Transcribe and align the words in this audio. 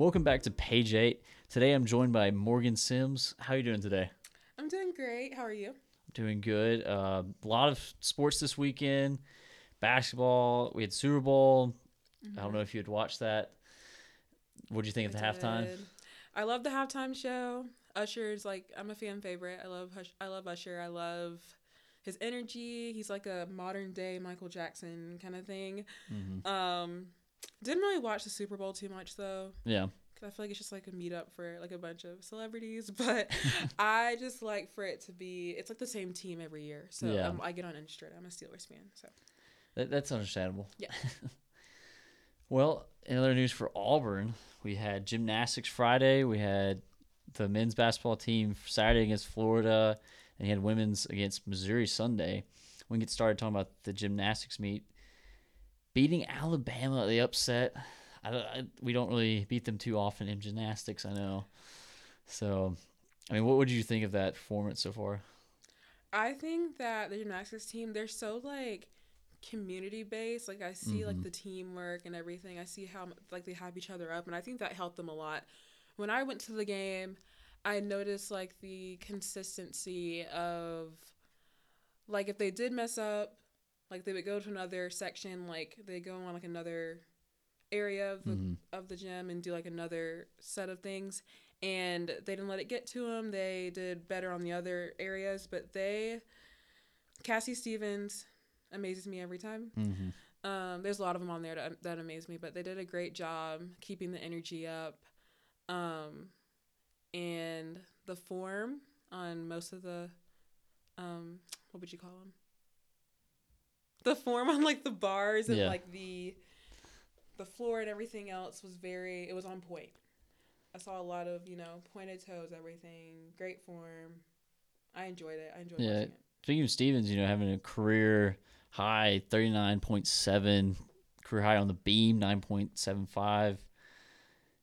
Welcome 0.00 0.22
back 0.22 0.40
to 0.44 0.50
Page 0.50 0.94
Eight. 0.94 1.20
Today 1.50 1.72
I'm 1.74 1.84
joined 1.84 2.10
by 2.10 2.30
Morgan 2.30 2.74
Sims. 2.74 3.34
How 3.38 3.52
are 3.52 3.58
you 3.58 3.62
doing 3.62 3.82
today? 3.82 4.10
I'm 4.58 4.66
doing 4.66 4.94
great. 4.96 5.34
How 5.34 5.42
are 5.42 5.52
you? 5.52 5.74
Doing 6.14 6.40
good. 6.40 6.86
Uh, 6.86 7.24
a 7.44 7.46
lot 7.46 7.68
of 7.68 7.78
sports 8.00 8.40
this 8.40 8.56
weekend. 8.56 9.18
Basketball. 9.80 10.72
We 10.74 10.84
had 10.84 10.94
Super 10.94 11.20
Bowl. 11.20 11.76
I 12.34 12.40
don't 12.40 12.54
know 12.54 12.60
if 12.60 12.72
you 12.72 12.78
had 12.78 12.88
watched 12.88 13.18
that. 13.18 13.50
What 14.70 14.80
did 14.80 14.86
you 14.86 14.92
think 14.94 15.12
of 15.12 15.20
the 15.20 15.22
I 15.22 15.32
halftime? 15.32 15.64
did. 15.66 15.80
I 16.34 16.44
love 16.44 16.64
the 16.64 16.70
halftime 16.70 17.14
show. 17.14 17.66
Usher's 17.94 18.46
like 18.46 18.70
I'm 18.78 18.88
a 18.90 18.94
fan 18.94 19.20
favorite. 19.20 19.60
I 19.62 19.66
love 19.68 19.90
Hush- 19.94 20.14
I 20.18 20.28
love 20.28 20.46
Usher. 20.46 20.80
I 20.82 20.86
love 20.86 21.42
his 22.00 22.16
energy. 22.22 22.94
He's 22.94 23.10
like 23.10 23.26
a 23.26 23.46
modern 23.50 23.92
day 23.92 24.18
Michael 24.18 24.48
Jackson 24.48 25.18
kind 25.20 25.36
of 25.36 25.44
thing. 25.44 25.84
hmm 26.08 26.50
Um, 26.50 27.08
didn't 27.62 27.82
really 27.82 27.98
watch 27.98 28.24
the 28.24 28.30
Super 28.30 28.56
Bowl 28.56 28.72
too 28.72 28.88
much 28.88 29.16
though. 29.16 29.50
Yeah. 29.64 29.86
Cause 30.18 30.26
I 30.26 30.30
feel 30.30 30.44
like 30.44 30.50
it's 30.50 30.58
just 30.58 30.72
like 30.72 30.86
a 30.86 30.90
meetup 30.90 31.30
for 31.34 31.56
like 31.62 31.72
a 31.72 31.78
bunch 31.78 32.04
of 32.04 32.22
celebrities, 32.22 32.90
but 32.96 33.30
I 33.78 34.16
just 34.20 34.42
like 34.42 34.74
for 34.74 34.84
it 34.84 35.00
to 35.06 35.12
be. 35.12 35.50
It's 35.56 35.70
like 35.70 35.78
the 35.78 35.86
same 35.86 36.12
team 36.12 36.40
every 36.42 36.64
year, 36.64 36.86
so 36.90 37.06
Yeah. 37.06 37.28
um, 37.28 37.40
I 37.42 37.52
get 37.52 37.64
on 37.64 37.74
interested. 37.76 38.10
I'm 38.16 38.24
a 38.26 38.28
Steelers 38.28 38.66
fan, 38.68 38.90
so 38.94 39.08
That, 39.76 39.90
that's 39.90 40.12
understandable. 40.12 40.68
Yeah. 40.78 40.88
well, 42.48 42.86
in 43.06 43.16
other 43.16 43.34
news 43.34 43.52
for 43.52 43.70
Auburn, 43.74 44.34
we 44.62 44.74
had 44.74 45.06
gymnastics 45.06 45.68
Friday. 45.68 46.24
We 46.24 46.38
had 46.38 46.82
the 47.34 47.48
men's 47.48 47.74
basketball 47.74 48.16
team 48.16 48.54
Saturday 48.66 49.04
against 49.04 49.26
Florida, 49.28 49.98
and 50.38 50.48
you 50.48 50.54
had 50.54 50.62
women's 50.62 51.06
against 51.06 51.46
Missouri 51.46 51.86
Sunday. 51.86 52.44
We 52.88 52.94
can 52.96 53.00
get 53.00 53.10
started 53.10 53.38
talking 53.38 53.54
about 53.54 53.70
the 53.84 53.92
gymnastics 53.92 54.58
meet. 54.58 54.82
Beating 56.00 56.26
Alabama, 56.30 57.06
the 57.06 57.18
upset. 57.18 57.76
I, 58.24 58.30
I, 58.30 58.62
we 58.80 58.94
don't 58.94 59.10
really 59.10 59.44
beat 59.50 59.66
them 59.66 59.76
too 59.76 59.98
often 59.98 60.28
in 60.28 60.40
gymnastics, 60.40 61.04
I 61.04 61.12
know. 61.12 61.44
So, 62.26 62.74
I 63.30 63.34
mean, 63.34 63.44
what 63.44 63.58
would 63.58 63.70
you 63.70 63.82
think 63.82 64.06
of 64.06 64.12
that 64.12 64.32
performance 64.32 64.80
so 64.80 64.92
far? 64.92 65.20
I 66.10 66.32
think 66.32 66.78
that 66.78 67.10
the 67.10 67.18
gymnastics 67.18 67.66
team, 67.66 67.92
they're 67.92 68.08
so 68.08 68.40
like 68.42 68.88
community 69.46 70.02
based. 70.02 70.48
Like 70.48 70.62
I 70.62 70.72
see 70.72 71.04
like 71.04 71.18
Mhm. 71.18 71.24
the 71.24 71.30
teamwork 71.30 72.06
and 72.06 72.16
everything. 72.16 72.58
I 72.58 72.64
see 72.64 72.86
how 72.86 73.08
like 73.30 73.44
they 73.44 73.52
have 73.52 73.76
each 73.76 73.90
other 73.90 74.10
up, 74.10 74.26
and 74.26 74.34
I 74.34 74.40
think 74.40 74.58
that 74.60 74.72
helped 74.72 74.96
them 74.96 75.10
a 75.10 75.14
lot. 75.14 75.44
When 75.96 76.08
I 76.08 76.22
went 76.22 76.40
to 76.42 76.52
the 76.52 76.64
game, 76.64 77.18
I 77.62 77.80
noticed 77.80 78.30
like 78.30 78.58
the 78.60 78.96
consistency 79.02 80.24
of 80.28 80.94
like 82.08 82.30
if 82.30 82.38
they 82.38 82.50
did 82.50 82.72
mess 82.72 82.96
up, 82.96 83.34
like 83.90 84.04
they 84.04 84.12
would 84.12 84.24
go 84.24 84.38
to 84.40 84.48
another 84.48 84.90
section, 84.90 85.46
like 85.48 85.76
they 85.86 86.00
go 86.00 86.14
on 86.16 86.32
like 86.34 86.44
another 86.44 87.00
area 87.72 88.12
of 88.12 88.24
the 88.24 88.32
Mhm. 88.32 88.56
of 88.72 88.88
the 88.88 88.96
gym 88.96 89.30
and 89.30 89.42
do 89.42 89.52
like 89.52 89.66
another 89.66 90.26
set 90.40 90.68
of 90.68 90.80
things 90.80 91.22
and 91.62 92.08
they 92.08 92.34
didn't 92.34 92.48
let 92.48 92.58
it 92.58 92.68
get 92.68 92.86
to 92.86 93.06
them 93.06 93.30
they 93.30 93.70
did 93.74 94.08
better 94.08 94.32
on 94.32 94.40
the 94.42 94.52
other 94.52 94.92
areas 94.98 95.46
but 95.46 95.72
they 95.72 96.20
cassie 97.22 97.54
stevens 97.54 98.26
amazes 98.72 99.06
me 99.06 99.20
every 99.20 99.38
time 99.38 99.70
Mm-hmm. 99.76 100.48
um, 100.48 100.82
there's 100.82 100.98
a 100.98 101.02
lot 101.02 101.14
of 101.16 101.20
them 101.22 101.30
on 101.30 101.42
there 101.42 101.54
that, 101.54 101.82
that 101.82 101.98
amaze 101.98 102.28
me 102.28 102.36
but 102.38 102.54
they 102.54 102.62
did 102.62 102.78
a 102.78 102.84
great 102.84 103.14
job 103.14 103.62
keeping 103.80 104.10
the 104.10 104.18
energy 104.22 104.66
up 104.66 104.98
um, 105.68 106.28
and 107.14 107.78
the 108.06 108.16
form 108.16 108.80
on 109.12 109.46
most 109.46 109.72
of 109.72 109.82
the 109.82 110.10
um, 110.98 111.38
what 111.70 111.80
would 111.80 111.92
you 111.92 111.98
call 111.98 112.18
them 112.20 112.32
the 114.04 114.14
form 114.14 114.48
on 114.48 114.62
like 114.62 114.84
the 114.84 114.90
bars 114.90 115.48
and 115.48 115.58
Yeah. 115.58 115.68
like 115.68 115.90
the 115.90 116.34
the 117.36 117.44
floor 117.44 117.80
and 117.80 117.88
everything 117.88 118.28
else 118.30 118.62
was 118.62 118.74
very 118.74 119.28
it 119.28 119.34
was 119.34 119.44
on 119.46 119.60
point 119.60 119.88
i 120.74 120.78
saw 120.78 121.00
a 121.00 121.02
lot 121.02 121.26
of 121.26 121.46
you 121.46 121.56
know 121.56 121.82
pointed 121.92 122.24
toes 122.24 122.52
everything 122.56 123.32
great 123.38 123.60
form 123.64 124.12
i 124.94 125.04
enjoyed 125.06 125.38
it 125.38 125.52
i 125.56 125.60
enjoyed 125.60 125.80
Yeah. 125.80 125.86
watching 125.88 126.02
it 126.02 126.12
Speaking 126.42 126.62
of 126.64 126.70
Stevens, 126.70 127.10
you 127.10 127.18
know, 127.20 127.26
having 127.26 127.52
a 127.52 127.58
career 127.58 128.38
high 128.70 129.20
39.7, 129.30 130.74
career 131.22 131.42
high 131.42 131.56
on 131.58 131.66
the 131.68 131.74
beam 131.74 132.18
9.75. 132.18 133.58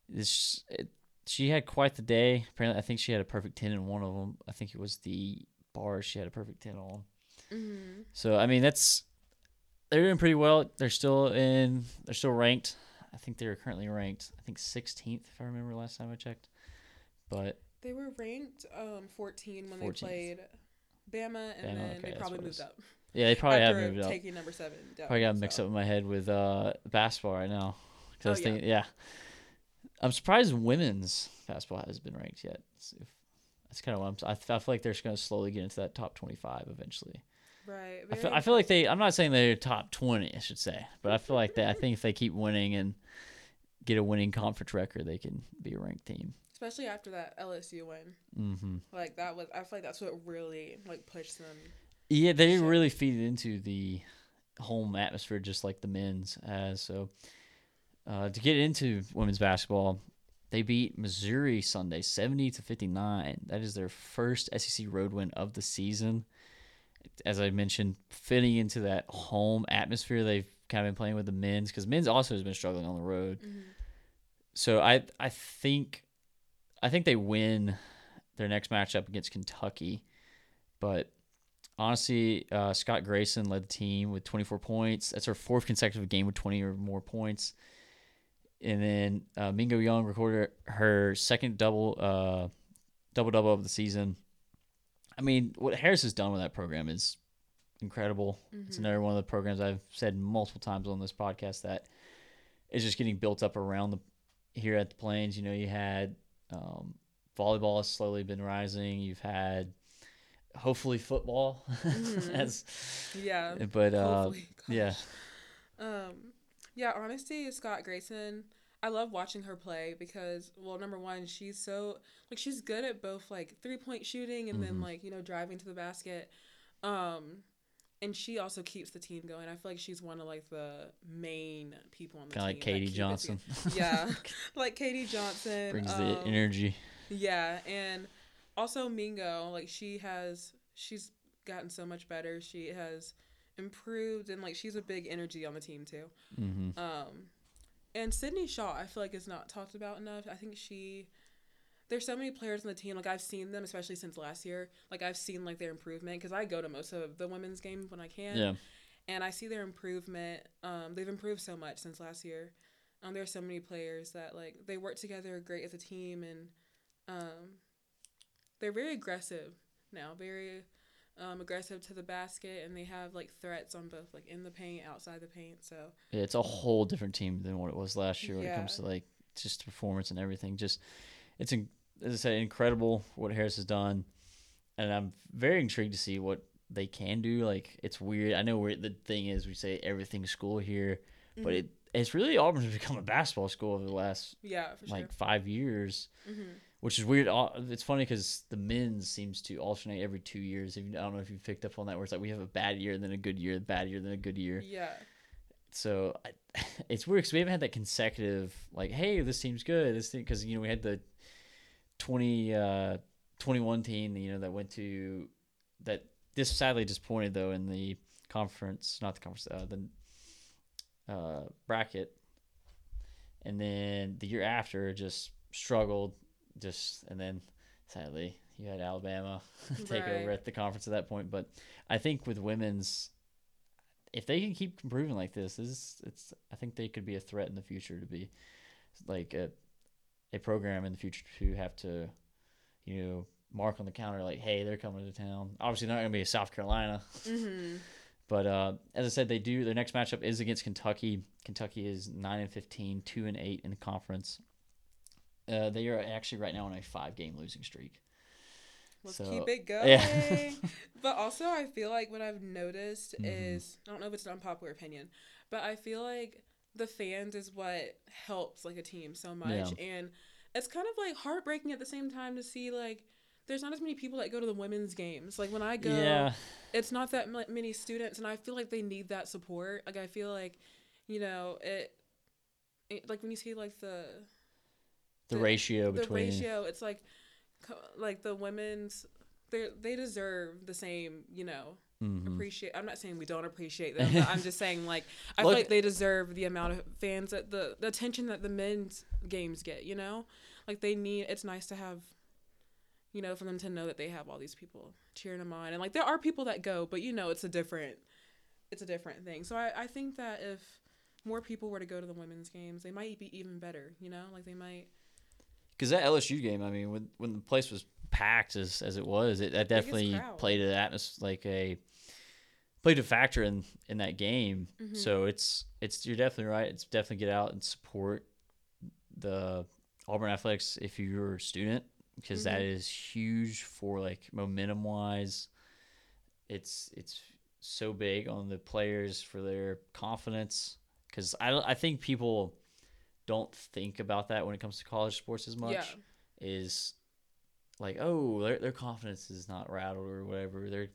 This 0.10 0.64
it, 0.70 0.88
she 1.28 1.50
had 1.50 1.66
quite 1.68 1.94
the 1.96 2.02
day. 2.02 2.46
Apparently, 2.50 2.80
I 2.80 2.82
think 2.82 3.00
she 3.00 3.12
had 3.12 3.22
a 3.22 3.26
perfect 3.26 3.58
10 3.58 3.72
in 3.74 3.86
one 3.86 4.02
of 4.02 4.14
them. 4.16 4.38
I 4.48 4.54
think 4.54 4.74
it 4.74 4.80
was 4.80 4.98
the 4.98 5.40
bars 5.74 6.04
she 6.06 6.18
had 6.20 6.28
a 6.28 6.32
perfect 6.32 6.62
10 6.64 6.78
on. 6.78 7.04
mm-hmm. 7.54 8.02
So, 8.14 8.36
I 8.38 8.48
mean, 8.48 8.64
that's 8.64 9.04
they're 9.90 10.04
doing 10.04 10.18
pretty 10.18 10.36
well. 10.36 10.70
They're 10.78 10.90
still 10.90 11.28
in 11.28 11.86
they're 12.06 12.14
still 12.14 12.32
ranked. 12.32 12.76
I 13.14 13.18
think 13.18 13.38
they're 13.38 13.56
currently 13.56 13.88
ranked 13.88 14.32
I 14.38 14.42
think 14.44 14.58
16th 14.60 15.22
if 15.32 15.42
I 15.42 15.46
remember 15.46 15.74
last 15.76 15.98
time 15.98 16.12
I 16.12 16.16
checked. 16.16 16.50
But 17.30 17.60
They 17.82 17.94
were 17.94 18.10
ranked 18.18 18.66
um 18.78 19.08
14 19.16 19.70
when 19.70 19.80
14th. 19.80 20.00
they 20.00 20.06
played 20.06 20.40
Bama, 21.12 21.54
and 21.62 21.78
Bama, 21.78 21.78
then 21.78 21.98
okay, 22.00 22.12
they 22.12 22.18
probably 22.18 22.40
moved 22.40 22.60
up. 22.60 22.76
yeah, 23.14 23.28
they 23.28 23.36
probably 23.36 23.60
have 23.62 23.76
moved 23.78 24.00
up. 24.00 24.10
taking 24.10 24.34
number 24.34 24.52
seven. 24.52 24.78
Down, 24.98 25.08
Probably 25.08 25.22
got 25.22 25.38
mixed 25.38 25.60
up 25.60 25.66
in 25.68 25.72
my 25.72 25.86
head 25.86 26.06
with 26.06 26.28
uh, 26.28 26.74
basketball 26.92 27.34
right 27.34 27.50
now. 27.50 27.76
'Cause 28.20 28.26
I 28.26 28.30
Oh, 28.30 28.32
was 28.32 28.40
yeah. 28.42 28.44
thinking, 28.46 28.70
yeah. 28.70 28.84
I'm 30.02 30.12
surprised 30.12 30.54
women's 30.54 31.30
basketball 31.48 31.84
hasn't 31.88 32.04
been 32.04 32.18
ranked 32.18 32.44
yet. 32.44 32.62
If- 32.78 33.08
That's 33.70 33.82
kind 33.82 33.96
of 33.96 34.02
what 34.02 34.24
I'm. 34.24 34.30
I, 34.32 34.36
feel 34.36 34.62
like 34.68 34.82
they're 34.82 34.92
just 34.92 35.04
going 35.04 35.16
to 35.16 35.22
slowly 35.22 35.52
get 35.52 35.64
into 35.64 35.78
that 35.78 35.96
top 35.96 36.14
25 36.16 36.64
eventually. 36.70 37.24
Right. 37.68 38.04
I 38.12 38.16
feel, 38.16 38.32
I 38.34 38.42
feel 38.42 38.54
like 38.54 38.68
they. 38.68 38.88
I'm 38.88 38.98
not 38.98 39.14
saying 39.14 39.32
they're 39.32 39.56
top 39.56 39.92
20, 39.92 40.34
I 40.36 40.40
should 40.40 40.58
say, 40.58 40.88
but 41.02 41.12
I 41.12 41.18
feel 41.18 41.36
like 41.36 41.54
they. 41.56 41.68
I 41.68 41.74
think 41.74 41.94
if 41.94 42.02
they 42.02 42.14
keep 42.14 42.34
winning 42.34 42.76
and 42.76 42.96
get 43.86 43.98
a 43.98 44.04
winning 44.04 44.32
conference 44.32 44.74
record, 44.74 45.06
they 45.06 45.18
can 45.18 45.44
be 45.62 45.74
a 45.74 45.80
ranked 45.80 46.06
team. 46.06 46.34
especially 46.54 46.88
after 46.88 47.12
that 47.12 47.38
LSU 47.40 47.86
win. 47.86 48.16
hmm 48.36 48.78
Like 48.92 49.18
that 49.18 49.36
was, 49.36 49.48
I 49.54 49.60
feel 49.60 49.68
like 49.74 49.84
that's 49.84 50.02
what 50.02 50.14
really 50.26 50.78
like 50.88 51.06
pushed 51.06 51.38
them. 51.38 51.58
Yeah, 52.10 52.32
they 52.34 52.58
really 52.58 52.90
feed 52.90 53.20
into 53.20 53.60
the 53.60 54.00
home 54.60 54.96
atmosphere 54.96 55.40
just 55.40 55.64
like 55.64 55.82
the 55.82 55.88
men's 55.88 56.38
has. 56.48 56.82
So 56.82 57.10
uh, 58.10 58.30
to 58.30 58.40
get 58.40 58.58
into 58.58 59.04
women's 59.14 59.40
basketball, 59.40 60.00
they 60.50 60.62
beat 60.62 60.98
Missouri 60.98 61.62
Sunday 61.62 62.02
70 62.02 62.52
to 62.52 62.62
59. 62.62 63.42
That 63.48 63.62
is 63.62 63.74
their 63.76 63.90
first 63.90 64.50
SEC 64.58 64.86
road 64.90 65.12
win 65.12 65.32
of 65.32 65.54
the 65.54 65.62
season. 65.62 66.24
As 67.26 67.40
I 67.40 67.50
mentioned, 67.50 67.96
fitting 68.10 68.56
into 68.58 68.82
that 68.82 69.06
home 69.10 69.66
atmosphere 69.70 70.24
they've 70.24 70.46
kind 70.70 70.86
of 70.86 70.92
been 70.92 70.98
playing 70.98 71.16
with 71.16 71.26
the 71.26 71.32
men's 71.32 71.70
because 71.72 71.88
men's 71.88 72.08
also 72.08 72.36
has 72.36 72.44
been 72.44 72.54
struggling 72.54 72.86
on 72.86 72.96
the 72.96 73.02
road. 73.02 73.40
So 74.54 74.80
I 74.80 75.04
I 75.20 75.30
think 75.30 76.04
I 76.82 76.90
think 76.90 77.06
they 77.06 77.16
win 77.16 77.76
their 78.38 78.48
next 78.48 78.70
matchup 78.70 79.08
against 79.08 79.32
Kentucky, 79.32 80.04
but 80.80 81.12
honestly, 81.78 82.46
uh, 82.52 82.74
Scott 82.74 83.04
Grayson 83.04 83.50
led 83.50 83.64
the 83.64 83.68
team 83.68 84.12
with 84.12 84.24
24 84.24 84.60
points. 84.60 85.12
That's 85.12 85.26
her 85.26 85.36
fourth 85.36 85.66
consecutive 85.66 86.10
game 86.10 86.26
with 86.26 86.36
20 86.36 86.62
or 86.64 86.74
more 86.74 87.02
points. 87.02 87.54
And 88.62 88.82
then 88.82 89.22
uh, 89.38 89.52
Mingo 89.52 89.78
Young 89.78 90.04
recorded 90.04 90.50
her 90.66 91.14
second 91.14 91.58
double 91.58 91.96
uh, 92.00 92.48
double 93.14 93.32
double 93.32 93.54
of 93.54 93.64
the 93.64 93.70
season. 93.70 94.16
I 95.18 95.22
mean, 95.22 95.54
what 95.58 95.74
Harris 95.76 96.04
has 96.04 96.14
done 96.14 96.32
with 96.32 96.42
that 96.42 96.54
program 96.54 96.90
is 96.90 97.18
incredible. 97.82 98.40
It's 98.52 98.76
Mhm. 98.78 98.80
another 98.80 99.02
one 99.02 99.12
of 99.12 99.18
the 99.18 99.24
programs 99.24 99.60
I've 99.60 99.82
said 99.90 100.18
multiple 100.18 100.60
times 100.62 100.88
on 100.88 101.00
this 101.00 101.14
podcast 101.14 101.62
that 101.64 101.88
is 102.70 102.84
just 102.84 102.98
getting 102.98 103.18
built 103.18 103.44
up 103.44 103.56
around 103.56 103.92
the 103.92 104.00
here 104.54 104.76
at 104.78 104.90
the 104.90 104.96
Plains. 104.96 105.38
You 105.38 105.44
know, 105.44 105.54
you 105.54 105.68
had 105.68 106.16
um, 106.52 106.94
volleyball 107.38 107.78
has 107.78 107.90
slowly 107.90 108.24
been 108.24 108.42
rising. 108.42 109.00
You've 109.00 109.20
had 109.20 109.74
hopefully 110.56 110.98
football 110.98 111.66
Mhm. 111.84 112.34
as 112.34 112.66
Yeah. 113.16 113.66
but 113.66 113.94
uh, 113.94 114.32
yeah. 114.68 114.94
Um, 115.78 116.34
yeah. 116.74 116.94
Honestly, 116.96 117.52
Scott 117.52 117.84
Grayson. 117.84 118.44
I 118.88 118.90
love 118.90 119.12
watching 119.12 119.44
her 119.44 119.58
play 119.58 119.96
because, 120.00 120.50
well, 120.56 120.80
number 120.80 120.98
one, 120.98 121.26
she's 121.26 121.60
so 121.60 121.98
like 122.32 122.38
she's 122.38 122.62
good 122.62 122.86
at 122.86 123.02
both 123.02 123.30
like 123.30 123.56
three 123.62 123.76
point 123.78 124.06
shooting 124.06 124.50
and 124.50 124.64
then 124.64 124.76
Mhm. 124.76 124.82
like 124.84 125.04
you 125.04 125.12
know 125.12 125.22
driving 125.22 125.58
to 125.58 125.66
the 125.66 125.74
basket. 125.74 126.32
Um, 126.84 127.44
and 128.02 128.16
she 128.16 128.40
also 128.40 128.62
keeps 128.62 128.92
the 128.92 129.00
team 129.00 129.24
going. 129.28 129.50
I 129.50 129.56
feel 129.58 129.72
like 129.72 129.80
she's 129.80 130.02
one 130.02 130.22
of 130.22 130.28
like 130.28 130.48
the 130.50 130.92
main 131.10 131.76
people 131.92 132.22
on 132.22 132.30
the 132.30 132.36
kind 132.36 132.50
of 132.58 132.64
team. 132.64 132.74
like 132.74 132.82
Katie 132.82 132.92
Johnson. 132.94 133.40
Yeah, 133.76 134.10
like 134.56 134.76
Katie 134.76 135.06
Johnson 135.06 135.72
brings 135.72 135.94
the 135.98 136.22
um, 136.22 136.28
energy. 136.28 136.76
Yeah, 137.10 137.60
and 137.68 138.08
also 138.56 138.88
Mingo, 138.88 139.50
like 139.52 139.68
she 139.68 139.98
has 139.98 140.54
she's 140.76 141.12
gotten 141.46 141.70
so 141.70 141.86
much 141.86 142.08
better. 142.08 142.40
She 142.40 142.68
has 142.70 143.16
improved 143.58 144.30
and 144.30 144.42
like 144.42 144.56
she's 144.56 144.76
a 144.76 144.82
big 144.82 145.08
energy 145.10 145.46
on 145.46 145.54
the 145.54 145.60
team 145.60 145.84
too. 145.84 146.06
hmm 146.36 146.70
Um 146.78 147.26
and 147.98 148.14
Sydney 148.14 148.48
Shaw, 148.48 148.74
I 148.76 148.86
feel 148.86 149.02
like 149.04 149.14
is 149.14 149.28
not 149.28 149.50
talked 149.50 149.76
about 149.76 149.98
enough. 149.98 150.26
I 150.32 150.36
think 150.36 150.56
she 150.58 151.08
there's 151.90 152.06
so 152.06 152.16
many 152.18 152.32
players 152.32 152.64
on 152.66 152.68
the 152.68 152.76
team. 152.76 152.96
Like 152.96 153.08
I've 153.08 153.22
seen 153.22 153.52
them, 153.52 153.64
especially 153.64 153.96
since 153.96 154.18
last 154.18 154.46
year. 154.46 154.70
Like 154.92 155.02
I've 155.02 155.18
seen 155.18 155.46
like 155.46 155.58
their 155.58 155.72
improvement 155.72 156.18
because 156.20 156.34
I 156.34 156.46
go 156.46 156.62
to 156.62 156.70
most 156.70 156.94
of 156.94 157.18
the 157.18 157.28
women's 157.28 157.62
games 157.62 157.90
when 157.90 158.00
I 158.00 158.08
can 158.08 158.36
Yeah. 158.38 158.54
and 159.08 159.24
I 159.24 159.30
see 159.32 159.48
their 159.48 159.64
improvement. 159.64 160.44
Um, 160.64 160.96
they've 160.96 161.08
improved 161.08 161.42
so 161.42 161.56
much 161.58 161.80
since 161.80 162.00
last 162.00 162.24
year. 162.26 162.52
Um, 163.04 163.14
there 163.14 163.24
are 163.24 163.28
so 163.28 163.42
many 163.42 163.60
players 163.60 164.12
that 164.12 164.36
like 164.36 164.56
they 164.66 164.78
work 164.78 164.96
together 164.98 165.40
great 165.40 165.64
as 165.66 165.74
a 165.74 165.78
team, 165.78 166.24
and 166.24 166.48
um, 167.08 167.56
they're 168.60 168.72
very 168.72 168.94
aggressive 168.94 169.54
now. 169.94 170.12
Very 170.18 170.64
um, 171.20 171.42
aggressive 171.42 171.82
to 171.88 171.94
the 171.94 172.04
basket, 172.04 172.64
and 172.66 172.76
they 172.76 172.84
have 172.86 173.14
like 173.16 173.32
threats 173.42 173.76
on 173.76 173.90
both 173.90 174.14
like 174.14 174.28
in 174.28 174.44
the 174.44 174.52
paint, 174.52 174.84
outside 174.88 175.22
the 175.22 175.28
paint. 175.28 175.64
So 175.64 175.76
Yeah, 176.12 176.22
it's 176.22 176.36
a 176.36 176.42
whole 176.42 176.86
different 176.86 177.16
team 177.16 177.42
than 177.44 177.58
what 177.58 177.70
it 177.70 177.76
was 177.76 177.96
last 177.96 178.28
year 178.28 178.38
when 178.38 178.48
it 178.48 178.56
comes 178.56 178.76
to 178.76 178.82
like 178.84 179.04
just 179.36 179.66
performance 179.66 180.12
and 180.12 180.20
everything. 180.20 180.58
Just 180.58 180.80
it's 181.40 181.54
as 181.54 182.14
I 182.14 182.16
said, 182.16 182.34
incredible 182.34 183.06
what 183.16 183.32
Harris 183.32 183.56
has 183.56 183.66
done, 183.66 184.06
and 184.78 184.94
I'm 184.94 185.14
very 185.34 185.60
intrigued 185.62 185.94
to 185.94 185.98
see 186.00 186.20
what 186.20 186.44
they 186.70 186.86
can 186.86 187.22
do. 187.22 187.46
Like 187.46 187.80
it's 187.84 188.00
weird. 188.00 188.34
I 188.34 188.42
know 188.42 188.58
where 188.58 188.76
the 188.76 188.96
thing 189.06 189.28
is 189.28 189.48
we 189.48 189.54
say 189.54 189.80
everything's 189.80 190.32
school 190.32 190.60
here, 190.60 191.00
but 191.36 191.54
Mhm. 191.54 191.58
it 191.60 191.70
it's 191.94 192.14
really 192.14 192.38
Auburn's 192.38 192.72
become 192.74 192.98
a 192.98 193.02
basketball 193.02 193.48
school 193.50 193.74
over 193.74 193.84
the 193.84 193.92
last 193.94 194.36
yeah, 194.42 194.76
for 194.76 194.88
sure. 194.88 194.98
like 194.98 195.12
five 195.14 195.48
years, 195.48 196.10
hmm 196.26 196.52
which 196.80 197.00
is 197.00 197.06
weird. 197.06 197.28
It's 197.70 197.84
funny 197.84 198.04
because 198.04 198.44
the 198.50 198.58
men's 198.58 199.10
seems 199.10 199.42
to 199.44 199.58
alternate 199.58 200.02
every 200.02 200.20
two 200.20 200.40
years. 200.40 200.78
I 200.78 200.82
don't 200.82 201.14
know 201.14 201.20
if 201.20 201.30
you 201.30 201.40
picked 201.40 201.66
up 201.66 201.80
on 201.80 201.88
that, 201.88 201.96
where 201.96 202.04
it's 202.04 202.12
like 202.12 202.22
we 202.22 202.30
have 202.30 202.40
a 202.40 202.46
bad 202.46 202.78
year, 202.78 202.98
then 202.98 203.12
a 203.12 203.18
good 203.18 203.40
year, 203.40 203.58
a 203.58 203.60
bad 203.60 203.90
year, 203.90 204.00
then 204.00 204.12
a 204.12 204.18
good 204.18 204.38
year. 204.38 204.62
Yeah. 204.66 204.90
So 205.72 206.16
I, 206.26 206.62
it's 206.90 207.08
weird 207.08 207.20
because 207.20 207.34
we 207.34 207.40
haven't 207.40 207.52
had 207.52 207.60
that 207.62 207.72
consecutive 207.72 208.54
like, 208.74 208.92
hey, 208.92 209.22
this 209.22 209.40
team's 209.40 209.64
good. 209.64 209.96
This 209.96 210.10
thing 210.10 210.22
because 210.22 210.46
you 210.46 210.56
know 210.56 210.62
we 210.62 210.70
had 210.70 210.84
the 210.84 211.00
20, 212.00 212.54
uh, 212.54 212.98
21 213.40 213.84
team, 213.84 214.16
you 214.16 214.34
know, 214.34 214.40
that 214.40 214.52
went 214.52 214.70
to 214.72 215.28
that. 215.84 216.06
This 216.36 216.52
sadly 216.52 216.86
disappointed 216.86 217.34
though 217.34 217.52
in 217.52 217.68
the 217.68 217.98
conference, 218.30 219.00
not 219.02 219.16
the 219.16 219.22
conference, 219.22 219.48
uh, 219.50 219.66
the 219.66 221.12
uh, 221.12 221.44
bracket, 221.66 222.16
and 223.44 223.60
then 223.60 224.18
the 224.20 224.28
year 224.28 224.44
after 224.44 224.94
just 224.94 225.32
struggled, 225.52 226.14
just 226.60 227.04
and 227.08 227.20
then 227.20 227.42
sadly 227.88 228.38
you 228.58 228.68
had 228.68 228.82
Alabama 228.82 229.42
take 229.86 230.06
Right. 230.06 230.14
over 230.16 230.32
at 230.32 230.46
the 230.46 230.52
conference 230.52 230.88
at 230.88 230.92
that 230.92 231.08
point. 231.10 231.30
But 231.30 231.50
I 231.90 231.98
think 232.00 232.26
with 232.28 232.40
women's 232.40 233.10
if 234.14 234.26
they 234.26 234.40
can 234.40 234.54
keep 234.54 234.80
improving 234.84 235.16
like 235.16 235.34
this, 235.34 235.58
this 235.58 235.68
is, 235.68 236.02
it's 236.06 236.34
I 236.52 236.56
think 236.56 236.76
they 236.76 236.88
could 236.88 237.06
be 237.06 237.16
a 237.16 237.20
threat 237.20 237.50
in 237.50 237.56
the 237.56 237.62
future 237.62 238.00
to 238.00 238.06
be 238.06 238.30
like 239.08 239.34
a 239.34 239.50
a 240.34 240.40
program 240.40 240.86
in 240.86 240.92
the 240.94 240.98
future 240.98 241.24
to 241.40 241.54
have 241.56 241.76
to, 241.78 242.10
you 242.86 243.04
know, 243.04 243.26
mark 243.54 243.80
on 243.80 243.86
the 243.86 243.92
counter 243.92 244.24
like, 244.24 244.40
hey, 244.40 244.64
they're 244.64 244.76
coming 244.78 245.06
to 245.06 245.12
town. 245.12 245.52
Obviously, 245.60 245.88
not 245.88 245.96
going 245.96 246.06
to 246.08 246.10
be 246.12 246.22
a 246.22 246.26
South 246.26 246.52
Carolina, 246.54 247.02
hmm 247.28 247.76
but 248.28 248.46
uh, 248.48 248.74
as 248.96 249.06
I 249.06 249.10
said, 249.10 249.28
they 249.30 249.40
do. 249.40 249.64
Their 249.66 249.74
next 249.74 249.94
matchup 249.94 250.24
is 250.24 250.40
against 250.40 250.64
Kentucky. 250.64 251.22
Kentucky 251.46 251.88
is 251.88 252.10
nine 252.10 252.42
and 252.42 252.50
15, 252.52 253.04
2 253.06 253.26
and 253.28 253.38
eight 253.38 253.62
in 253.64 253.70
the 253.70 253.76
conference. 253.78 254.42
Uh, 255.48 255.70
they 255.70 255.88
are 255.88 256.00
actually 256.00 256.40
right 256.40 256.54
now 256.54 256.66
on 256.66 256.74
a 256.74 256.82
five 256.82 257.16
game 257.16 257.36
losing 257.38 257.64
streak. 257.64 258.02
Let's 259.04 259.18
So, 259.18 259.24
keep 259.30 259.48
it 259.48 259.66
going. 259.66 259.88
yeah. 259.88 260.52
but 261.02 261.16
also, 261.16 261.46
I 261.46 261.66
feel 261.66 261.90
like 261.90 262.12
what 262.12 262.22
I've 262.22 262.42
noticed 262.42 263.16
Mhm. 263.20 263.56
is 263.56 263.78
I 263.88 263.92
don't 263.92 264.02
know 264.02 264.08
if 264.08 264.14
it's 264.14 264.26
an 264.26 264.34
unpopular 264.34 264.72
opinion, 264.72 265.10
but 265.50 265.64
I 265.64 265.76
feel 265.76 266.04
like 266.04 266.42
the 266.76 266.88
fans 266.88 267.36
is 267.36 267.52
what 267.54 267.98
helps 268.26 268.66
like 268.66 268.78
a 268.78 268.82
team 268.82 269.14
so 269.16 269.34
much, 269.34 269.74
and 269.80 270.10
it's 270.54 270.68
kind 270.68 270.86
of 270.92 270.98
like 270.98 271.16
heartbreaking 271.16 271.72
at 271.72 271.80
the 271.80 271.86
same 271.86 272.10
time 272.12 272.36
to 272.36 272.44
see 272.44 272.72
like 272.72 273.04
there's 273.48 273.62
not 273.64 273.72
as 273.72 273.80
many 273.80 273.96
people 273.96 274.20
that 274.20 274.32
go 274.32 274.40
to 274.42 274.46
the 274.46 274.54
women's 274.54 274.94
games. 274.94 275.40
Like 275.40 275.52
when 275.52 275.62
I 275.62 275.78
go, 275.78 275.94
Yeah, 275.94 276.34
it's 276.74 276.92
not 276.92 277.12
that 277.12 277.28
m- 277.28 277.46
many 277.54 277.72
students, 277.72 278.18
and 278.18 278.28
I 278.28 278.36
feel 278.36 278.56
like 278.56 278.70
they 278.70 278.82
need 278.82 279.10
that 279.10 279.30
support. 279.30 279.84
Like 279.86 279.96
I 279.98 280.08
feel 280.08 280.32
like, 280.34 280.60
you 281.08 281.20
know, 281.22 281.58
it, 281.62 281.92
it 282.90 283.10
like 283.10 283.22
when 283.22 283.32
you 283.32 283.38
see 283.38 283.54
like 283.54 283.80
the 283.80 284.06
the, 285.30 285.36
the- 285.36 285.42
ratio 285.42 285.92
between 285.92 286.30
the 286.30 286.32
ratio 286.32 286.64
it's 286.64 286.82
like 286.82 287.02
like 287.98 288.24
the 288.24 288.34
women's 288.36 289.06
they 289.52 289.68
they 289.82 289.96
deserve 289.96 290.66
the 290.66 290.74
same 290.74 291.24
you 291.34 291.44
know 291.44 291.78
Mhm. 292.04 292.28
appreciate 292.28 292.74
i'm 292.76 292.86
not 292.86 293.00
saying 293.00 293.18
we 293.18 293.26
don't 293.26 293.46
appreciate 293.46 293.98
them 293.98 294.12
but 294.14 294.28
i'm 294.30 294.42
just 294.44 294.60
saying 294.60 294.86
like 294.86 295.04
i 295.36 295.42
Look- 295.42 295.52
feel 295.54 295.60
like 295.62 295.68
they 295.70 295.82
deserve 295.82 296.36
the 296.36 296.46
amount 296.46 296.74
of 296.74 296.84
fans 297.00 297.32
that 297.32 297.50
the, 297.50 297.76
the 297.80 297.88
attention 297.88 298.28
that 298.28 298.44
the 298.44 298.50
men's 298.50 299.04
games 299.28 299.64
get 299.64 299.84
you 299.84 299.96
know? 299.96 300.26
Like 300.68 300.80
they 300.82 300.94
need 300.96 301.24
it's 301.30 301.44
nice 301.44 301.66
to 301.68 301.76
have 301.76 302.02
you 303.14 303.22
know 303.24 303.36
for 303.36 303.46
them 303.46 303.58
to 303.60 303.70
know 303.70 303.88
that 303.88 303.98
they 303.98 304.10
have 304.10 304.30
all 304.30 304.38
these 304.38 304.54
people 304.54 304.94
cheering 305.16 305.40
them 305.40 305.52
on 305.54 305.74
and 305.74 305.80
like 305.82 305.94
there 305.94 306.04
are 306.04 306.20
people 306.20 306.46
that 306.46 306.62
go 306.62 306.86
but 306.86 307.02
you 307.02 307.12
know 307.14 307.30
it's 307.32 307.44
a 307.44 307.50
different 307.50 307.96
it's 308.70 308.82
a 308.84 308.86
different 308.86 309.26
thing. 309.26 309.44
So 309.44 309.56
i, 309.56 309.72
I 309.76 309.88
think 309.88 310.18
that 310.18 310.42
if 310.44 310.62
more 311.26 311.42
people 311.42 311.70
were 311.72 311.80
to 311.80 311.86
go 311.86 312.00
to 312.00 312.06
the 312.06 312.14
women's 312.14 312.50
games 312.50 312.84
they 312.84 312.92
might 312.92 313.18
be 313.18 313.36
even 313.36 313.58
better 313.60 313.96
you 314.00 314.10
know? 314.10 314.26
Like 314.32 314.46
they 314.46 314.54
might 314.54 314.86
Because 315.78 315.92
that 315.92 316.04
LSU 316.04 316.42
game, 316.42 316.64
I 316.64 316.70
mean, 316.72 316.92
when 316.92 317.08
when 317.18 317.34
the 317.34 317.40
place 317.40 317.70
was 317.72 317.86
packed 318.10 318.56
as 318.56 318.82
as 318.82 318.98
it 318.98 319.06
was, 319.06 319.42
it 319.42 319.52
that 319.54 319.70
definitely 319.70 320.20
played 320.38 320.62
an 320.62 320.70
atmosphere 320.72 321.28
like 321.30 321.46
a 321.46 321.78
played 322.84 323.00
a 323.00 323.04
factor 323.04 323.44
in 323.44 323.64
in 323.90 323.98
that 323.98 324.18
game. 324.18 324.68
Mhm. 324.82 324.96
So 324.96 325.26
it's 325.26 325.66
it's 325.82 326.06
you're 326.06 326.16
definitely 326.16 326.52
right. 326.52 326.68
It's 326.68 326.84
definitely 326.86 327.18
get 327.18 327.30
out 327.30 327.52
and 327.54 327.64
support 327.64 328.26
the 329.18 329.66
Auburn 330.08 330.32
athletics 330.32 330.78
if 330.82 331.00
you're 331.00 331.36
a 331.36 331.40
student 331.42 331.84
because 332.16 332.44
that 332.46 332.62
Mhm. 332.62 332.76
is 332.76 332.88
huge 332.88 333.64
for 333.64 334.00
like 334.00 334.30
momentum 334.32 334.84
wise. 334.84 335.50
It's 336.50 336.90
it's 336.96 337.22
so 337.60 337.94
big 337.94 338.28
on 338.30 338.48
the 338.50 338.58
players 338.58 339.22
for 339.22 339.42
their 339.42 339.80
confidence 339.94 340.78
because 341.08 341.36
I 341.42 341.58
I 341.60 341.74
think 341.74 342.00
people 342.00 342.56
don't 343.28 343.54
think 343.54 344.00
about 344.00 344.30
that 344.30 344.46
when 344.46 344.56
it 344.56 344.60
comes 344.62 344.80
to 344.80 344.86
college 344.86 345.18
sports 345.18 345.48
as 345.48 345.56
much 345.56 345.74
Yeah. 345.76 345.86
is 346.42 346.94
like 347.80 347.98
oh 348.00 348.42
their 348.42 348.58
their 348.58 348.72
confidence 348.72 349.30
is 349.30 349.48
not 349.48 349.72
rattled 349.72 350.10
or 350.10 350.26
whatever. 350.26 350.70
They're 350.70 350.90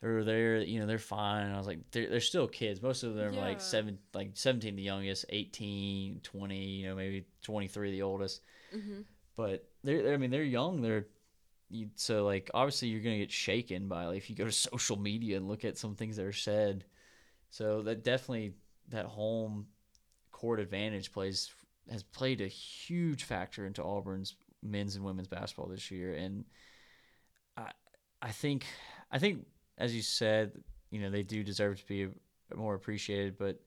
they're 0.00 0.24
they're 0.24 0.58
you 0.62 0.80
know 0.80 0.86
they're 0.86 0.98
fine. 0.98 1.44
And 1.46 1.54
I 1.54 1.58
was 1.58 1.66
like 1.66 1.90
they're, 1.90 2.08
they're 2.08 2.20
still 2.20 2.48
kids. 2.48 2.80
Most 2.80 3.02
of 3.02 3.14
them 3.14 3.34
are 3.34 3.40
like 3.48 3.60
seven 3.60 3.98
like 4.14 4.30
17 4.34 4.74
the 4.74 4.82
youngest 4.82 5.26
18 5.28 6.20
20 6.22 6.64
you 6.64 6.86
know 6.88 6.94
maybe 6.96 7.26
23 7.42 7.90
the 7.90 8.02
oldest. 8.02 8.40
Hmm 8.72 9.02
but 9.36 9.66
they're, 9.82 10.02
they're 10.02 10.14
I 10.14 10.16
mean 10.18 10.30
they're 10.30 10.42
young. 10.42 10.82
They're 10.82 11.06
you, 11.70 11.88
so 11.96 12.24
like 12.24 12.50
obviously 12.52 12.88
you're 12.88 13.00
gonna 13.00 13.18
get 13.18 13.30
shaken 13.32 13.88
by 13.88 14.04
like 14.06 14.18
if 14.18 14.28
you 14.30 14.36
go 14.36 14.44
to 14.44 14.52
social 14.72 14.98
media 14.98 15.36
and 15.36 15.48
look 15.48 15.64
at 15.64 15.78
some 15.78 15.94
things 15.94 16.16
that 16.16 16.26
are 16.26 16.32
said. 16.32 16.84
So 17.50 17.82
that 17.82 18.04
definitely 18.04 18.54
that 18.88 19.06
home 19.06 19.66
court 20.42 20.60
advantage 20.60 21.12
plays 21.12 21.50
has 21.90 22.02
played 22.02 22.40
a 22.42 22.48
huge 22.48 23.24
factor 23.24 23.64
into 23.66 23.82
Auburn's 23.82 24.36
men's 24.62 24.96
and 24.96 25.04
women's 25.04 25.28
basketball 25.28 25.68
this 25.68 25.90
year 25.90 26.14
and 26.14 26.44
I 27.56 27.70
I 28.20 28.30
think 28.32 28.66
I 29.10 29.18
think 29.18 29.46
as 29.78 29.94
you 29.94 30.02
said 30.02 30.52
you 30.90 31.00
know 31.00 31.10
they 31.10 31.22
do 31.22 31.42
deserve 31.44 31.80
to 31.80 31.86
be 31.86 32.08
more 32.56 32.74
appreciated 32.74 33.38
but 33.38 33.60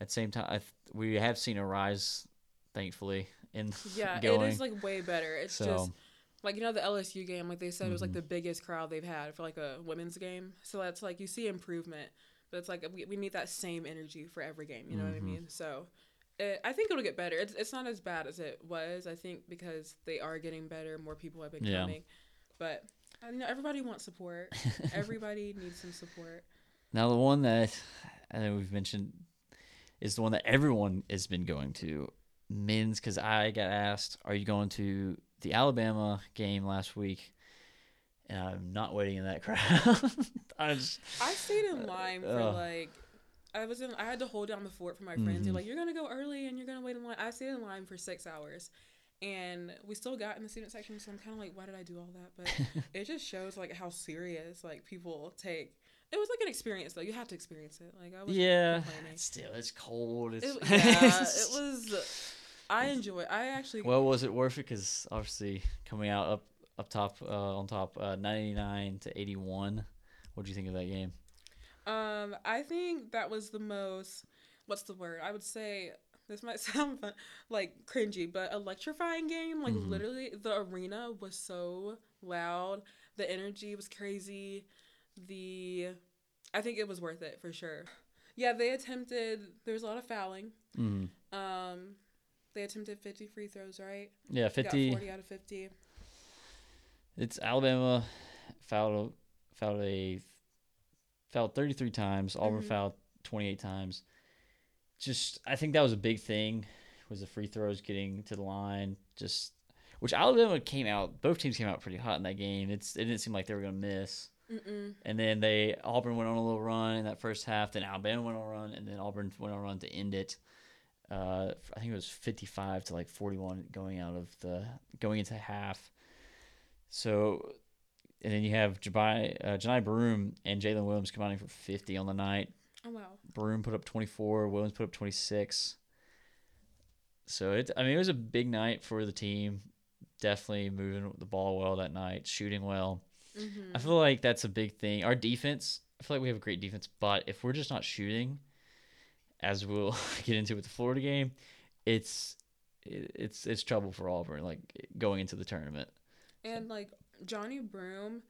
at 0.00 0.08
the 0.08 0.12
same 0.12 0.30
time 0.30 0.46
I 0.48 0.58
th- 0.58 0.72
we 0.92 1.14
have 1.14 1.38
seen 1.38 1.58
a 1.58 1.66
rise 1.66 2.26
thankfully 2.74 3.28
in 3.54 3.72
Yeah, 3.94 4.20
going 4.20 4.50
it 4.50 4.52
is 4.54 4.60
like 4.60 4.82
way 4.82 5.00
better. 5.00 5.36
It's 5.36 5.56
so 5.56 5.64
just 5.64 5.92
like 6.42 6.56
you 6.56 6.62
know 6.62 6.72
the 6.72 6.82
LSU 6.82 7.24
game, 7.26 7.48
like 7.48 7.60
they 7.60 7.70
said, 7.70 7.88
it 7.88 7.92
was 7.92 8.00
like 8.02 8.10
Mhm. 8.10 8.14
the 8.14 8.22
biggest 8.22 8.64
crowd 8.64 8.90
they've 8.90 9.04
had 9.04 9.34
for 9.34 9.42
like 9.42 9.58
a 9.58 9.78
women's 9.84 10.18
game. 10.18 10.54
So 10.62 10.78
that's 10.78 11.02
like 11.02 11.20
you 11.20 11.26
see 11.26 11.46
improvement, 11.48 12.10
but 12.50 12.58
it's 12.58 12.68
like 12.68 12.84
we, 12.92 13.04
we 13.06 13.16
need 13.16 13.32
that 13.34 13.48
same 13.48 13.86
energy 13.86 14.26
for 14.26 14.42
every 14.42 14.66
game. 14.66 14.88
You 14.88 14.96
know 14.96 15.04
what 15.04 15.14
I 15.14 15.20
Mhm. 15.20 15.24
mean? 15.24 15.48
So 15.48 15.86
it, 16.38 16.60
I 16.64 16.72
think 16.72 16.90
it'll 16.90 17.02
get 17.02 17.16
better. 17.16 17.36
It's 17.36 17.54
it's 17.54 17.72
not 17.72 17.86
as 17.86 18.00
bad 18.00 18.26
as 18.26 18.38
it 18.40 18.60
was. 18.66 19.06
I 19.06 19.14
think 19.14 19.48
because 19.48 19.96
they 20.06 20.20
are 20.20 20.38
getting 20.38 20.68
better, 20.68 20.98
more 20.98 21.14
people 21.14 21.42
have 21.42 21.52
been 21.52 21.64
Yeah. 21.64 21.80
coming. 21.80 22.02
But 22.58 22.84
uh, 23.22 23.26
I 23.26 23.30
know 23.30 23.46
everybody 23.48 23.80
wants 23.80 24.04
support. 24.04 24.52
everybody 24.94 25.54
needs 25.56 25.80
some 25.80 25.92
support. 25.92 26.44
Now 26.92 27.08
the 27.08 27.16
one 27.16 27.42
that 27.42 27.78
I 28.32 28.38
know 28.38 28.56
we've 28.56 28.72
mentioned 28.72 29.12
is 30.00 30.14
the 30.16 30.22
one 30.22 30.32
that 30.32 30.42
everyone 30.46 31.04
has 31.08 31.26
been 31.26 31.44
going 31.44 31.72
to 31.74 32.10
men's 32.50 32.98
because 33.00 33.18
I 33.18 33.50
got 33.50 33.70
asked, 33.70 34.18
"Are 34.24 34.34
you 34.34 34.44
going 34.44 34.68
to 34.70 35.16
the 35.42 35.52
Alabama 35.54 36.20
game 36.34 36.64
last 36.64 36.96
week?" 36.96 37.34
And 38.28 38.38
I'm 38.38 38.72
not 38.72 38.94
waiting 38.94 39.16
in 39.18 39.24
that 39.24 39.42
crowd. 39.44 39.58
I 40.58 40.74
just 40.74 41.00
I 41.20 41.32
stayed 41.32 41.64
in 41.66 41.86
line 41.86 42.22
for 42.22 42.28
Ugh. 42.28 42.54
like 42.54 42.90
I 43.54 43.66
was 43.66 43.80
in 43.80 43.94
I 43.96 44.04
had 44.04 44.18
to 44.20 44.26
hold 44.26 44.48
down 44.48 44.64
the 44.64 44.70
fort 44.70 44.96
for 44.96 45.04
my 45.04 45.16
friends. 45.16 45.44
They're 45.44 45.52
Mhm. 45.52 45.56
like, 45.56 45.66
You're 45.66 45.76
gonna 45.76 45.94
go 45.94 46.08
early 46.08 46.46
and 46.46 46.56
you're 46.58 46.66
gonna 46.66 46.80
wait 46.80 46.96
in 46.96 47.04
line. 47.04 47.16
I 47.18 47.30
stayed 47.30 47.48
in 47.48 47.62
line 47.62 47.86
for 47.86 47.96
six 47.96 48.26
hours. 48.26 48.70
And 49.20 49.72
we 49.86 49.94
still 49.94 50.16
got 50.16 50.36
in 50.36 50.42
the 50.42 50.48
student 50.48 50.72
section, 50.72 50.98
so 50.98 51.12
I'm 51.12 51.18
kinda 51.18 51.38
like, 51.38 51.52
why 51.56 51.64
did 51.66 51.76
I 51.76 51.84
do 51.84 51.98
all 51.98 52.08
that? 52.14 52.32
But 52.36 52.48
it 52.94 53.04
just 53.04 53.24
shows 53.24 53.56
like 53.56 53.72
how 53.72 53.88
serious 53.90 54.64
like 54.64 54.84
people 54.84 55.34
take 55.36 55.76
it 56.10 56.18
was 56.18 56.28
like 56.28 56.40
an 56.42 56.48
experience 56.48 56.92
though. 56.92 57.00
You 57.00 57.12
have 57.14 57.28
to 57.28 57.34
experience 57.34 57.80
it. 57.80 57.94
Like 58.00 58.14
I 58.18 58.22
was 58.22 58.36
yeah, 58.36 58.80
complaining. 58.82 59.16
still 59.16 59.50
it's 59.54 59.70
cold. 59.70 60.34
It's, 60.34 60.46
It, 60.46 60.58
yeah, 60.70 61.22
it 61.22 61.48
was 61.52 62.34
I 62.68 62.86
enjoy 62.86 63.22
I 63.22 63.48
actually 63.48 63.82
well, 63.82 64.04
was 64.04 64.22
it 64.22 64.32
worth 64.32 64.54
it? 64.58 64.66
Because 64.66 65.06
obviously 65.10 65.62
coming 65.84 66.08
out 66.10 66.28
up 66.28 66.42
up 66.78 66.88
top 66.88 67.18
uh, 67.22 67.58
on 67.58 67.66
top, 67.66 67.96
uh, 68.00 68.16
99 68.16 68.98
to 69.00 69.20
81. 69.20 69.84
What 70.34 70.44
do 70.44 70.48
you 70.48 70.54
think 70.54 70.68
of 70.68 70.74
that 70.74 70.86
game? 70.86 71.12
Um, 71.86 72.36
I 72.44 72.62
think 72.62 73.12
that 73.12 73.30
was 73.30 73.50
the 73.50 73.58
most. 73.58 74.24
What's 74.66 74.82
the 74.82 74.94
word? 74.94 75.20
I 75.22 75.32
would 75.32 75.42
say 75.42 75.90
this 76.28 76.42
might 76.42 76.60
sound 76.60 77.00
fun, 77.00 77.12
like 77.50 77.74
cringy, 77.86 78.30
but 78.32 78.52
electrifying 78.52 79.26
game. 79.26 79.62
Like 79.62 79.74
Mhm. 79.74 79.88
literally, 79.88 80.30
the 80.40 80.56
arena 80.60 81.10
was 81.20 81.34
so 81.36 81.98
loud. 82.22 82.82
The 83.16 83.30
energy 83.30 83.74
was 83.74 83.88
crazy. 83.88 84.64
The, 85.26 85.88
I 86.54 86.62
think 86.62 86.78
it 86.78 86.88
was 86.88 87.00
worth 87.00 87.20
it 87.22 87.38
for 87.42 87.52
sure. 87.52 87.84
Yeah, 88.36 88.52
they 88.54 88.70
attempted. 88.70 89.40
There 89.64 89.74
was 89.74 89.82
a 89.82 89.86
lot 89.86 89.98
of 89.98 90.06
fouling. 90.06 90.52
Mm. 90.78 91.08
Um, 91.32 91.96
they 92.54 92.62
attempted 92.62 92.98
fifty 93.00 93.26
free 93.26 93.48
throws, 93.48 93.78
right? 93.80 94.10
Yeah, 94.30 94.44
Got 94.44 94.52
fifty. 94.54 94.90
forty 94.90 95.10
out 95.10 95.18
of 95.18 95.26
fifty. 95.26 95.68
It's 97.18 97.38
Alabama 97.40 98.04
fouled 98.66 99.12
fouled 99.54 99.82
a 99.82 100.20
fouled 101.32 101.54
33 101.54 101.90
times. 101.90 102.36
Auburn 102.36 102.62
Mhm. 102.62 102.68
fouled 102.68 102.94
28 103.24 103.58
times. 103.58 104.02
Just 104.98 105.40
I 105.46 105.56
think 105.56 105.72
that 105.72 105.80
was 105.82 105.92
a 105.92 105.96
big 105.96 106.20
thing 106.20 106.66
was 107.08 107.20
the 107.20 107.26
free 107.26 107.46
throws 107.46 107.80
getting 107.80 108.22
to 108.24 108.36
the 108.36 108.42
line. 108.42 108.96
Just 109.16 109.52
which 109.98 110.12
Alabama 110.12 110.58
came 110.60 110.86
out. 110.86 111.20
Both 111.20 111.38
teams 111.38 111.56
came 111.56 111.68
out 111.68 111.80
pretty 111.80 111.98
hot 111.98 112.16
in 112.16 112.22
that 112.22 112.36
game. 112.36 112.70
It's 112.70 112.96
it 112.96 113.04
didn't 113.04 113.18
seem 113.20 113.32
like 113.32 113.46
they 113.46 113.54
were 113.54 113.60
gonna 113.60 113.72
miss. 113.72 114.30
Mm-mm. 114.50 114.94
And 115.02 115.18
then 115.18 115.40
they 115.40 115.76
Auburn 115.82 116.16
went 116.16 116.28
on 116.28 116.36
a 116.36 116.42
little 116.44 116.60
run 116.62 116.96
in 116.96 117.04
that 117.04 117.20
first 117.20 117.44
half. 117.44 117.72
Then 117.72 117.82
Alabama 117.84 118.22
went 118.22 118.36
on 118.36 118.42
a 118.42 118.46
run, 118.50 118.72
and 118.72 118.86
then 118.86 118.98
Auburn 118.98 119.32
went 119.38 119.52
on 119.54 119.60
a 119.60 119.62
run 119.62 119.78
to 119.80 119.88
end 119.92 120.14
it. 120.14 120.36
Uh, 121.10 121.52
I 121.76 121.80
think 121.80 121.92
it 121.92 121.94
was 121.94 122.08
fifty-five 122.08 122.84
to 122.84 122.94
like 122.94 123.08
forty-one 123.08 123.66
going 123.70 123.98
out 124.00 124.16
of 124.16 124.38
the 124.40 124.66
going 125.00 125.18
into 125.20 125.34
half. 125.34 125.90
So, 126.90 127.52
and 128.22 128.32
then 128.32 128.42
you 128.42 128.50
have 128.50 128.80
Jabari, 128.80 129.36
uh, 129.44 129.56
Johni 129.58 129.82
Broome 129.82 130.34
and 130.44 130.62
Jaylin 130.62 130.84
Williams 130.84 131.10
combining 131.10 131.38
for 131.38 131.48
fifty 131.48 131.96
on 131.96 132.06
the 132.06 132.14
night. 132.14 132.50
Oh 132.86 132.90
wow. 132.90 133.00
Broome 133.32 133.62
put 133.62 133.74
up 133.74 133.84
twenty-four. 133.84 134.48
Williams 134.48 134.72
put 134.72 134.84
up 134.84 134.92
twenty-six. 134.92 135.76
So 137.26 137.52
it, 137.52 137.70
I 137.76 137.82
mean, 137.82 137.92
it 137.92 137.98
was 137.98 138.08
a 138.08 138.14
big 138.14 138.48
night 138.48 138.84
for 138.84 139.04
the 139.04 139.12
team. 139.12 139.62
Definitely 140.20 140.70
moving 140.70 141.12
the 141.18 141.26
ball 141.26 141.58
well 141.58 141.76
that 141.76 141.92
night, 141.92 142.26
shooting 142.26 142.62
well. 142.64 143.02
Mm-hmm. 143.38 143.74
I 143.74 143.78
feel 143.78 143.98
like 143.98 144.22
that's 144.22 144.44
a 144.44 144.48
big 144.48 144.76
thing. 144.76 145.04
Our 145.04 145.14
defense, 145.14 145.80
I 146.00 146.04
feel 146.04 146.16
like 146.16 146.22
we 146.22 146.28
have 146.28 146.36
a 146.36 146.40
great 146.40 146.60
defense, 146.60 146.88
but 147.00 147.24
if 147.26 147.42
we're 147.42 147.52
just 147.52 147.70
not 147.70 147.82
shooting, 147.82 148.38
as 149.40 149.66
we'll 149.66 149.96
get 150.24 150.36
into 150.36 150.54
with 150.54 150.64
the 150.64 150.70
Florida 150.70 151.00
game, 151.00 151.32
it's 151.86 152.36
it's 152.84 153.46
it's 153.46 153.62
trouble 153.62 153.92
for 153.92 154.08
Auburn 154.08 154.44
like 154.44 154.60
going 154.98 155.20
into 155.20 155.36
the 155.36 155.44
tournament. 155.44 155.88
And 156.44 156.68
like 156.68 156.90
Johni 157.26 157.60
Broome 157.60 158.22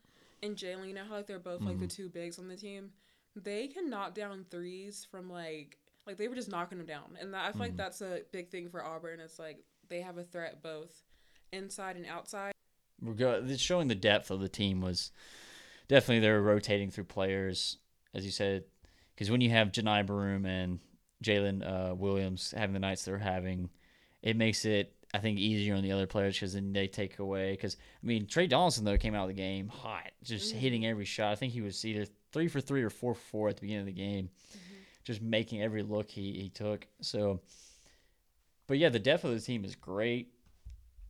and 0.43 0.57
Jaylin, 0.57 0.89
you 0.89 0.95
know 0.95 1.05
how 1.05 1.15
like 1.17 1.27
they're 1.27 1.39
both 1.39 1.63
like 1.63 1.79
the 1.79 1.87
Mhm. 1.87 1.95
two 1.95 2.09
bigs 2.09 2.39
on 2.39 2.49
the 2.49 2.57
team. 2.57 2.93
They 3.37 3.69
can 3.69 3.89
knock 3.89 4.15
down 4.15 4.45
threes 4.51 5.05
from 5.11 5.31
like 5.31 5.79
like 6.07 6.17
they 6.17 6.27
were 6.27 6.35
just 6.35 6.51
knocking 6.51 6.79
them 6.79 6.87
down, 6.87 7.17
and 7.21 7.33
that, 7.33 7.45
I 7.47 7.53
feel 7.53 7.61
like 7.61 7.73
Mhm. 7.75 7.77
that's 7.77 8.01
a 8.03 8.23
big 8.33 8.49
thing 8.51 8.69
for 8.69 8.83
Auburn. 8.85 9.21
It's 9.21 9.39
like 9.39 9.63
they 9.89 10.01
have 10.01 10.19
a 10.19 10.25
threat 10.25 10.61
both 10.63 11.05
inside 11.53 11.97
and 11.97 12.07
outside. 12.07 12.53
We're 13.01 13.15
go- 13.15 13.45
it's 13.45 13.63
showing 13.63 13.87
the 13.89 13.95
depth 13.95 14.31
of 14.31 14.41
the 14.41 14.49
team 14.49 14.81
was 14.81 15.13
definitely 15.89 16.21
they're 16.21 16.43
rotating 16.43 16.91
through 16.91 17.05
players, 17.05 17.79
as 18.15 18.25
you 18.25 18.31
said, 18.33 18.65
because 19.15 19.31
when 19.31 19.41
you 19.41 19.51
have 19.51 19.71
Johni 19.73 20.05
Broome 20.05 20.45
and 20.47 20.81
Jaylin 21.23 21.63
uh, 21.63 21.95
Williams 21.95 22.51
having 22.51 22.75
the 22.75 22.81
nights 22.81 23.05
they're 23.05 23.19
having, 23.19 23.71
it 24.23 24.37
makes 24.37 24.65
it 24.65 24.95
I 25.15 25.19
think 25.19 25.39
easier 25.39 25.75
on 25.75 25.83
the 25.83 25.93
other 25.93 26.07
players 26.07 26.35
because 26.37 26.55
then 26.55 26.73
they 26.73 26.87
take 26.87 27.19
away. 27.19 27.53
Because 27.53 27.77
I 28.03 28.07
mean 28.07 28.27
Tre 28.27 28.47
Donaldson 28.47 28.85
though 28.85 28.97
came 28.97 29.15
out 29.15 29.23
of 29.25 29.29
the 29.29 29.35
game 29.35 29.69
hot, 29.69 30.11
just 30.23 30.55
Mhm. 30.55 30.59
hitting 30.59 30.87
every 30.87 31.05
shot. 31.05 31.33
I 31.33 31.35
think 31.35 31.53
he 31.53 31.61
was 31.61 31.85
either 31.85 32.07
three 32.33 32.49
for 32.49 32.61
three 32.61 32.83
or 32.83 32.91
four 32.91 33.15
for 33.15 33.21
four 33.21 33.49
at 33.51 33.57
the 33.57 33.61
beginning 33.63 33.81
of 33.83 33.87
the 33.87 33.93
game, 33.93 34.31
just 35.05 35.21
making 35.21 35.61
every 35.63 35.83
look 35.83 36.11
he, 36.11 36.33
he 36.41 36.49
took. 36.49 36.87
So, 37.03 37.41
but 38.67 38.79
yeah, 38.79 38.89
the 38.89 38.99
depth 38.99 39.25
of 39.25 39.33
the 39.33 39.41
team 39.41 39.65
is 39.67 39.77
great. 39.77 40.33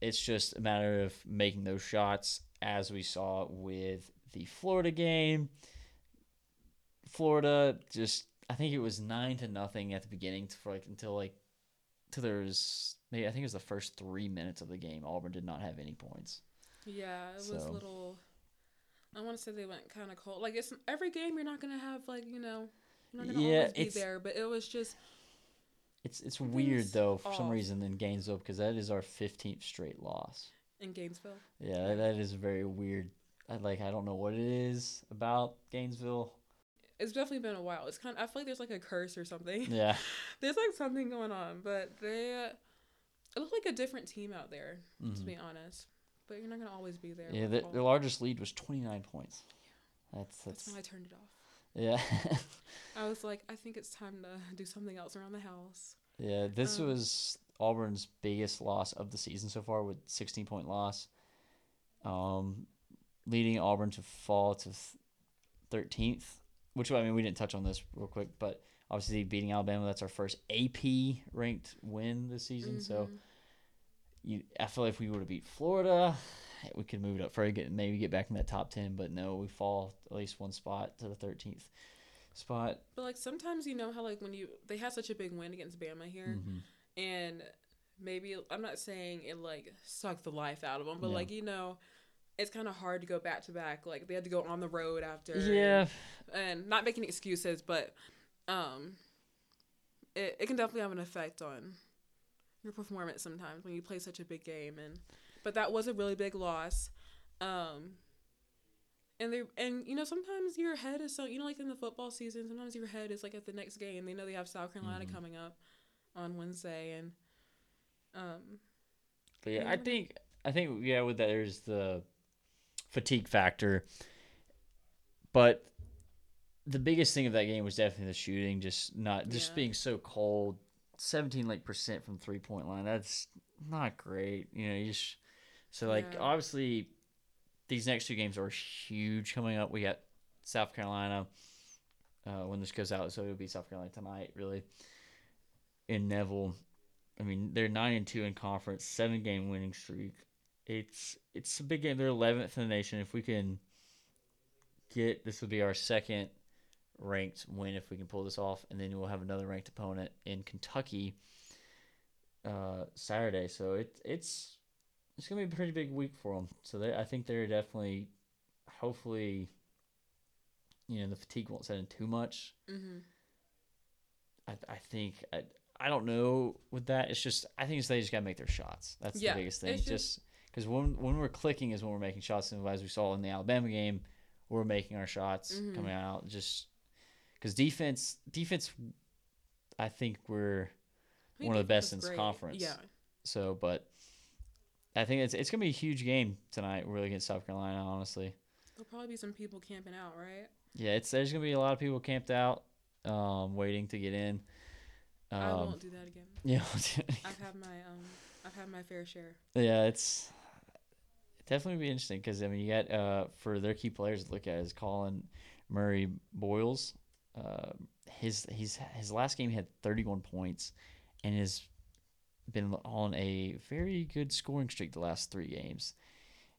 It's 0.00 0.21
just 0.21 0.56
a 0.56 0.61
matter 0.61 1.02
of 1.02 1.14
making 1.25 1.62
those 1.62 1.82
shots, 1.82 2.40
as 2.61 2.90
we 2.90 3.02
saw 3.04 3.47
with 3.49 4.11
the 4.32 4.47
Florida 4.47 4.90
game. 4.90 5.49
Florida 7.09 7.78
just, 7.92 8.25
I 8.49 8.54
think 8.54 8.73
it 8.75 8.78
was 8.78 8.99
nine 9.00 9.37
to 9.38 9.49
nothing 9.49 9.94
at 9.94 10.02
the 10.02 10.09
beginning 10.09 10.49
for 10.49 10.73
like 10.73 10.87
until 10.87 11.14
like, 11.14 11.35
till 12.12 12.23
there 12.23 12.40
was 12.40 12.95
maybe 13.11 13.26
I 13.26 13.31
think 13.31 13.42
it 13.42 13.47
was 13.47 13.52
the 13.54 13.59
first 13.59 13.97
three 13.97 14.28
minutes 14.28 14.61
of 14.61 14.69
the 14.69 14.76
game. 14.78 15.04
Auburn 15.04 15.33
did 15.33 15.45
not 15.45 15.61
have 15.61 15.78
any 15.81 15.95
points. 15.95 16.40
Yeah, 16.85 17.31
it 17.33 17.37
was 17.37 17.47
So- 17.49 17.71
little. 17.73 18.19
I 19.14 19.21
want 19.21 19.37
to 19.37 19.42
say 19.42 19.52
they 19.52 19.66
went 19.66 19.88
kind 19.90 20.11
of 20.11 20.16
cold. 20.16 20.40
Like 20.40 20.54
it's 20.54 20.73
every 20.88 21.11
game 21.11 21.35
you're 21.35 21.45
not 21.45 21.61
gonna 21.61 21.76
have 21.78 22.00
like 22.09 22.25
you 22.26 22.38
know, 22.40 22.69
you're 23.12 23.25
not 23.25 23.35
gonna 23.35 23.47
Yeah, 23.47 23.59
always 23.59 23.73
be 23.73 23.81
it's- 23.81 23.95
there. 23.95 24.19
But 24.21 24.37
it 24.37 24.45
was 24.45 24.66
just 24.69 24.97
It's 26.04 26.21
it's 26.21 26.40
weird 26.40 26.87
though 26.87 27.19
for 27.19 27.33
some 27.35 27.49
reason 27.50 27.83
in 27.83 27.97
Gainesville 27.97 28.38
because 28.38 28.59
that 28.59 28.75
is 28.75 28.90
our 28.90 29.02
fifteenth 29.02 29.62
straight 29.62 30.00
loss. 30.02 30.50
in 30.81 30.92
Gainesville. 30.92 31.37
Yeah, 31.61 31.88
that, 31.88 31.97
that 31.99 32.14
is 32.16 32.33
very 32.33 32.64
weird. 32.64 33.11
I 33.49 33.57
like 33.57 33.81
I 33.81 33.90
don't 33.90 34.04
know 34.04 34.14
what 34.16 34.33
it 34.33 34.40
is 34.40 35.04
about 35.11 35.54
Gainesville. 35.71 36.33
It's 36.99 37.12
definitely 37.12 37.40
been 37.40 37.56
a 37.56 37.62
while. 37.62 37.87
It's 37.88 37.99
kind. 37.99 38.16
Of, 38.16 38.22
I 38.22 38.26
feel 38.26 38.32
like 38.40 38.46
there's 38.46 38.61
like 38.61 38.70
a 38.70 38.78
curse 38.78 39.18
or 39.18 39.25
something. 39.25 39.66
Yeah. 39.70 39.96
there's 40.40 40.56
like 40.56 40.72
something 40.76 41.11
going 41.11 41.32
on, 41.32 41.61
but 41.64 41.92
they 42.00 42.49
it 43.34 43.40
looked 43.40 43.52
like 43.52 43.66
a 43.66 43.76
different 43.76 44.06
team 44.06 44.32
out 44.32 44.50
there, 44.50 44.78
to 45.02 45.06
Mhm. 45.08 45.25
be 45.26 45.37
honest. 45.37 45.87
But 46.28 46.40
you're 46.40 46.49
not 46.49 46.58
gonna 46.61 46.70
always 46.72 46.96
be 46.99 47.12
there. 47.12 47.28
Yeah, 47.32 47.46
the, 47.49 47.82
largest 47.82 48.22
lead 48.22 48.38
was 48.38 48.52
29 48.52 49.02
points. 49.11 49.42
That's 50.14 50.37
that's 50.44 50.64
that's 50.64 50.68
when 50.68 50.76
I 50.78 50.80
turned 50.82 51.06
it 51.06 51.12
off. 51.14 51.30
yeah. 51.75 52.37
I 52.96 53.08
was 53.08 53.25
like, 53.30 53.40
I 53.49 53.54
think 53.56 53.76
it's 53.76 53.94
time 53.94 54.18
to 54.22 54.56
do 54.56 54.64
something 54.64 54.96
else 54.96 55.16
around 55.16 55.32
the 55.32 55.40
house. 55.40 55.96
yeah, 56.18 56.46
this 56.54 56.78
Um, 56.78 56.87
was 56.88 57.38
Auburn's 57.58 58.06
biggest 58.22 58.61
loss 58.61 58.92
of 58.92 59.11
the 59.11 59.18
season 59.18 59.49
so 59.49 59.62
far 59.62 59.82
with 59.82 59.96
16 60.06 60.46
point 60.46 60.68
loss. 60.68 61.08
Um 62.04 62.66
leading 63.26 63.58
Auburn 63.58 63.90
to 63.92 64.02
fall 64.02 64.54
to 64.56 64.70
th- 64.70 64.76
13th, 65.70 66.25
which 66.75 66.91
I 66.91 67.02
mean 67.02 67.14
we 67.14 67.23
didn't 67.23 67.37
touch 67.37 67.55
on 67.55 67.64
this 67.64 67.83
real 67.95 68.07
quick, 68.09 68.29
but 68.38 68.62
obviously 68.91 69.25
beating 69.25 69.52
Alabama 69.52 69.87
that's 69.87 70.02
our 70.02 70.09
first 70.09 70.38
AP 70.50 71.23
ranked 71.33 71.75
win 71.83 72.29
this 72.29 72.47
season. 72.47 72.81
So 72.81 73.07
Mhm. 73.11 73.19
you, 74.25 74.43
I 74.61 74.67
feel 74.67 74.85
like 74.85 74.95
if 74.95 75.00
we 75.00 75.11
would 75.11 75.19
have 75.21 75.29
beat 75.29 75.47
Florida, 75.47 76.14
we 76.75 76.85
could 76.85 77.02
move 77.02 77.19
it 77.19 77.25
up 77.25 77.33
further, 77.35 77.50
get 77.50 77.73
maybe 77.73 77.99
get 77.99 78.11
back 78.11 78.26
in 78.31 78.37
that 78.37 78.47
top 78.47 78.71
ten. 78.71 78.95
But 78.97 79.11
no, 79.11 79.37
we 79.37 79.49
fall 79.49 79.95
at 80.11 80.17
least 80.17 80.38
one 80.38 80.52
spot 80.52 80.99
to 80.99 81.09
the 81.09 81.14
thirteenth 81.17 81.69
spot. 82.35 82.79
But 82.95 83.02
like 83.02 83.17
sometimes 83.17 83.67
you 83.67 83.75
know 83.75 83.93
how 83.93 84.02
like 84.02 84.21
when 84.21 84.33
you 84.35 84.49
they 84.67 84.76
had 84.76 84.93
such 84.93 85.11
a 85.11 85.14
big 85.14 85.33
win 85.33 85.52
against 85.52 85.79
Bama 85.81 86.07
here, 86.07 86.38
hmm 86.45 86.59
and 86.97 87.43
maybe 88.00 88.37
I'm 88.50 88.62
not 88.62 88.79
saying 88.79 89.23
it 89.25 89.38
like 89.38 89.73
sucked 89.85 90.25
the 90.25 90.31
life 90.31 90.62
out 90.64 90.81
of 90.81 90.87
them, 90.87 90.99
but 91.00 91.09
Yeah. 91.09 91.14
like 91.14 91.31
you 91.31 91.43
know, 91.43 91.79
it's 92.39 92.51
kind 92.51 92.67
of 92.69 92.75
hard 92.75 93.01
to 93.03 93.07
go 93.07 93.19
back 93.19 93.43
to 93.45 93.53
back. 93.53 93.87
Like 93.87 94.07
they 94.09 94.15
had 94.15 94.25
to 94.25 94.31
go 94.31 94.43
on 94.43 94.61
the 94.61 94.69
road 94.69 95.03
after. 95.03 95.39
Yeah, 95.39 95.87
and 96.33 96.67
not 96.69 96.85
making 96.85 97.05
excuses, 97.05 97.62
but 97.62 97.95
um, 98.49 98.93
it 100.15 100.37
it 100.41 100.47
can 100.47 100.57
definitely 100.57 100.83
have 100.83 100.93
an 100.93 100.99
effect 100.99 101.43
on 101.43 101.73
your 102.62 102.73
performance 102.73 103.23
sometimes 103.23 103.65
when 103.65 103.75
you 103.75 103.83
play 103.83 103.99
such 103.99 104.21
a 104.21 104.25
big 104.25 104.45
game. 104.45 104.79
And 104.79 104.99
but 105.45 105.55
that 105.55 105.73
was 105.73 105.89
a 105.89 105.93
really 105.93 106.15
big 106.15 106.35
loss. 106.35 106.91
Um, 107.41 107.93
and 109.21 109.33
they 109.33 109.43
and 109.57 109.87
you 109.87 109.95
know 109.95 110.05
sometimes 110.05 110.57
your 110.59 110.77
head 110.77 111.01
is 111.01 111.15
so 111.15 111.25
you 111.27 111.39
know 111.39 111.45
like 111.45 111.61
in 111.61 111.69
the 111.69 111.75
football 111.75 112.11
season 112.11 112.49
sometimes 112.49 112.75
your 112.75 112.87
head 112.87 113.11
is 113.11 113.23
like 113.23 113.35
at 113.35 113.47
the 113.47 113.53
next 113.53 113.77
game. 113.77 114.05
They 114.05 114.15
know 114.15 114.27
they 114.27 114.33
have 114.33 114.49
South 114.49 114.73
Carolina 114.73 115.05
Mhm. 115.05 115.12
coming 115.12 115.37
up 115.37 115.57
on 116.17 116.37
Wednesday, 116.37 116.93
and 116.93 117.12
um, 118.15 118.59
but 119.43 119.53
yeah, 119.53 119.71
I 119.71 119.77
think 119.77 120.15
I 120.45 120.53
think 120.53 120.81
yeah, 120.85 121.01
with 121.03 121.17
that 121.19 121.29
there's 121.29 121.61
the 121.61 122.03
fatigue 122.92 123.26
factor, 123.28 123.84
but 125.32 125.64
the 126.66 126.78
biggest 126.78 127.14
thing 127.14 127.26
of 127.26 127.32
that 127.32 127.44
game 127.46 127.64
was 127.64 127.76
definitely 127.76 128.06
the 128.06 128.12
shooting, 128.12 128.61
just 128.61 128.94
not 128.96 129.28
just 129.28 129.50
Yeah. 129.50 129.56
being 129.56 129.75
so 129.75 129.99
cold. 129.99 130.58
Seventeen 130.96 131.49
like 131.49 131.64
percent 131.64 132.04
from 132.04 132.18
three 132.18 132.38
point 132.38 132.68
line. 132.68 132.84
That's 132.84 133.26
not 133.68 133.96
great. 133.96 134.49
You 134.52 134.68
know, 134.68 134.75
you 134.76 134.92
just 134.92 135.16
so 135.70 135.88
like 135.88 136.12
Yeah. 136.12 136.20
obviously 136.20 136.88
these 137.68 137.87
next 137.87 138.06
two 138.06 138.14
games 138.14 138.38
are 138.38 138.49
huge 138.49 139.34
coming 139.34 139.56
up. 139.56 139.70
We 139.72 139.80
got 139.82 139.99
South 140.44 140.72
Carolina 140.75 141.26
uh, 142.26 142.42
when 142.42 142.61
this 142.61 142.70
goes 142.70 142.92
out, 142.92 143.12
so 143.12 143.22
it'll 143.22 143.34
be 143.34 143.49
South 143.49 143.68
Carolina 143.68 143.90
tonight, 143.90 144.30
really. 144.37 144.62
In 145.88 146.06
Neville, 146.06 146.54
I 147.18 147.25
mean 147.25 147.50
they're 147.52 147.68
nine 147.68 147.94
and 147.94 148.06
two 148.06 148.22
in 148.22 148.34
conference, 148.34 148.84
seven 148.84 149.22
game 149.25 149.49
winning 149.49 149.72
streak. 149.72 150.14
It's 150.66 151.16
it's 151.35 151.59
a 151.61 151.64
big 151.64 151.83
game. 151.83 151.97
They're 151.99 152.07
eleventh 152.09 152.57
in 152.57 152.64
the 152.64 152.69
nation. 152.69 153.00
If 153.00 153.12
we 153.12 153.23
can 153.23 153.59
get 154.90 155.25
this, 155.25 155.40
would 155.40 155.50
be 155.50 155.62
our 155.62 155.75
second 155.75 156.28
ranked 156.99 157.47
win 157.49 157.75
if 157.75 157.90
we 157.90 157.97
can 157.97 158.07
pull 158.07 158.23
this 158.25 158.38
off, 158.38 158.64
and 158.71 158.78
then 158.81 158.97
we'll 158.99 159.09
have 159.09 159.23
another 159.23 159.47
ranked 159.47 159.69
opponent 159.69 160.11
in 160.25 160.42
Kentucky 160.45 161.16
uh, 162.45 162.85
Saturday. 162.95 163.49
So 163.49 163.75
it 163.75 164.00
it's 164.04 164.59
it's 165.19 165.28
gonna 165.28 165.45
be 165.45 165.52
a 165.52 165.57
pretty 165.57 165.73
big 165.73 165.90
week 165.90 166.12
for 166.23 166.37
them. 166.37 166.49
So 166.62 166.78
they, 166.78 166.95
I 166.95 167.04
think 167.04 167.26
they're 167.26 167.47
definitely, 167.47 168.07
hopefully, 168.78 169.49
you 170.88 171.00
know, 171.00 171.09
the 171.09 171.16
fatigue 171.16 171.49
won't 171.50 171.64
set 171.64 171.76
in 171.78 171.87
too 171.87 172.07
much. 172.07 172.54
mm-hmm. 172.71 172.99
I 174.49 174.52
I 174.69 174.76
think 174.90 175.25
I 175.33 175.42
I 175.81 175.88
don't 175.88 176.07
know 176.07 176.57
with 176.71 176.87
that. 176.87 177.11
It's 177.11 177.21
just 177.21 177.47
I 177.59 177.66
think 177.66 177.81
it's 177.81 177.88
they 177.88 178.00
just 178.00 178.12
gotta 178.12 178.25
make 178.25 178.37
their 178.37 178.47
shots. 178.47 178.97
That's 179.00 179.21
Yeah, 179.21 179.35
the 179.35 179.40
biggest 179.40 179.61
thing. 179.61 179.75
it's 179.75 179.85
Just 179.85 180.21
because 180.52 180.68
when 180.68 180.97
when 180.99 181.16
we're 181.18 181.28
clicking 181.28 181.73
is 181.73 181.82
when 181.82 181.90
we're 181.92 181.99
making 181.99 182.21
shots, 182.21 182.52
and 182.52 182.64
as 182.68 182.82
we 182.82 182.88
saw 182.88 183.14
in 183.14 183.23
the 183.23 183.30
Alabama 183.30 183.68
game, 183.68 184.02
we're 184.49 184.64
making 184.64 184.97
our 184.99 185.06
shots 185.06 185.59
Mhm. 185.59 185.75
coming 185.75 185.92
out. 185.92 186.26
Just 186.28 186.66
because 187.35 187.54
defense, 187.54 188.18
defense, 188.30 188.71
I 189.78 189.88
think 189.88 190.18
we're 190.28 190.68
I 191.40 191.44
one 191.47 191.56
of 191.56 191.61
the 191.62 191.66
best 191.68 191.92
in 191.92 191.99
is 191.99 192.04
this 192.04 192.14
conference. 192.16 192.61
Yeah. 192.62 192.76
so. 193.25 193.54
But 193.61 193.87
I 194.94 195.04
think 195.06 195.23
it's 195.23 195.32
it's 195.35 195.50
gonna 195.50 195.62
be 195.62 195.68
a 195.68 195.73
huge 195.73 196.04
game 196.04 196.37
tonight. 196.50 196.87
Really 196.87 197.06
against 197.06 197.26
South 197.26 197.47
Carolina, 197.47 197.78
honestly. 197.78 198.35
There'll 198.76 198.85
probably 198.85 199.09
be 199.09 199.16
some 199.16 199.32
people 199.32 199.59
camping 199.61 199.94
out, 199.94 200.16
right? 200.16 200.49
Yeah, 200.76 200.92
it's 200.92 201.11
there's 201.11 201.32
gonna 201.32 201.42
be 201.42 201.52
a 201.52 201.59
lot 201.59 201.73
of 201.73 201.78
people 201.78 201.99
camped 202.00 202.30
out, 202.30 202.64
um, 203.04 203.54
waiting 203.56 203.87
to 203.88 203.99
get 203.99 204.12
in. 204.12 204.40
Um, 205.30 205.40
I 205.42 205.52
won't 205.54 205.80
do 205.80 205.90
that 205.90 206.06
again. 206.09 206.26
Yeah, 206.44 206.62
I've 207.25 207.38
had 207.40 207.54
my 207.54 207.66
um, 207.90 208.00
I've 208.44 208.54
had 208.54 208.68
my 208.68 208.82
fair 208.82 209.06
share. 209.06 209.35
yeah, 209.54 209.85
it's 209.85 210.30
definitely 211.46 211.80
be 211.80 211.90
interesting 211.90 212.18
because 212.18 212.42
I 212.42 212.49
mean 212.49 212.61
you 212.61 212.72
got 212.72 212.90
uh 212.90 213.26
for 213.38 213.61
their 213.61 213.75
key 213.75 213.90
players 213.90 214.25
to 214.25 214.32
look 214.32 214.46
at 214.46 214.54
is 214.58 214.72
Collin 214.72 215.22
Murray 215.68 216.08
Boyles. 216.32 216.94
Uh, 217.37 217.72
his 218.11 218.46
his 218.50 218.78
his 218.94 219.11
last 219.11 219.38
game 219.38 219.50
he 219.50 219.56
had 219.56 219.66
31 219.82 220.20
points, 220.20 220.72
and 221.25 221.37
has 221.38 221.62
been 222.50 222.75
on 222.84 223.14
a 223.14 223.56
very 223.68 224.04
good 224.12 224.32
scoring 224.32 224.68
streak 224.68 224.92
the 224.92 225.00
last 225.00 225.30
three 225.30 225.49
games. 225.49 225.94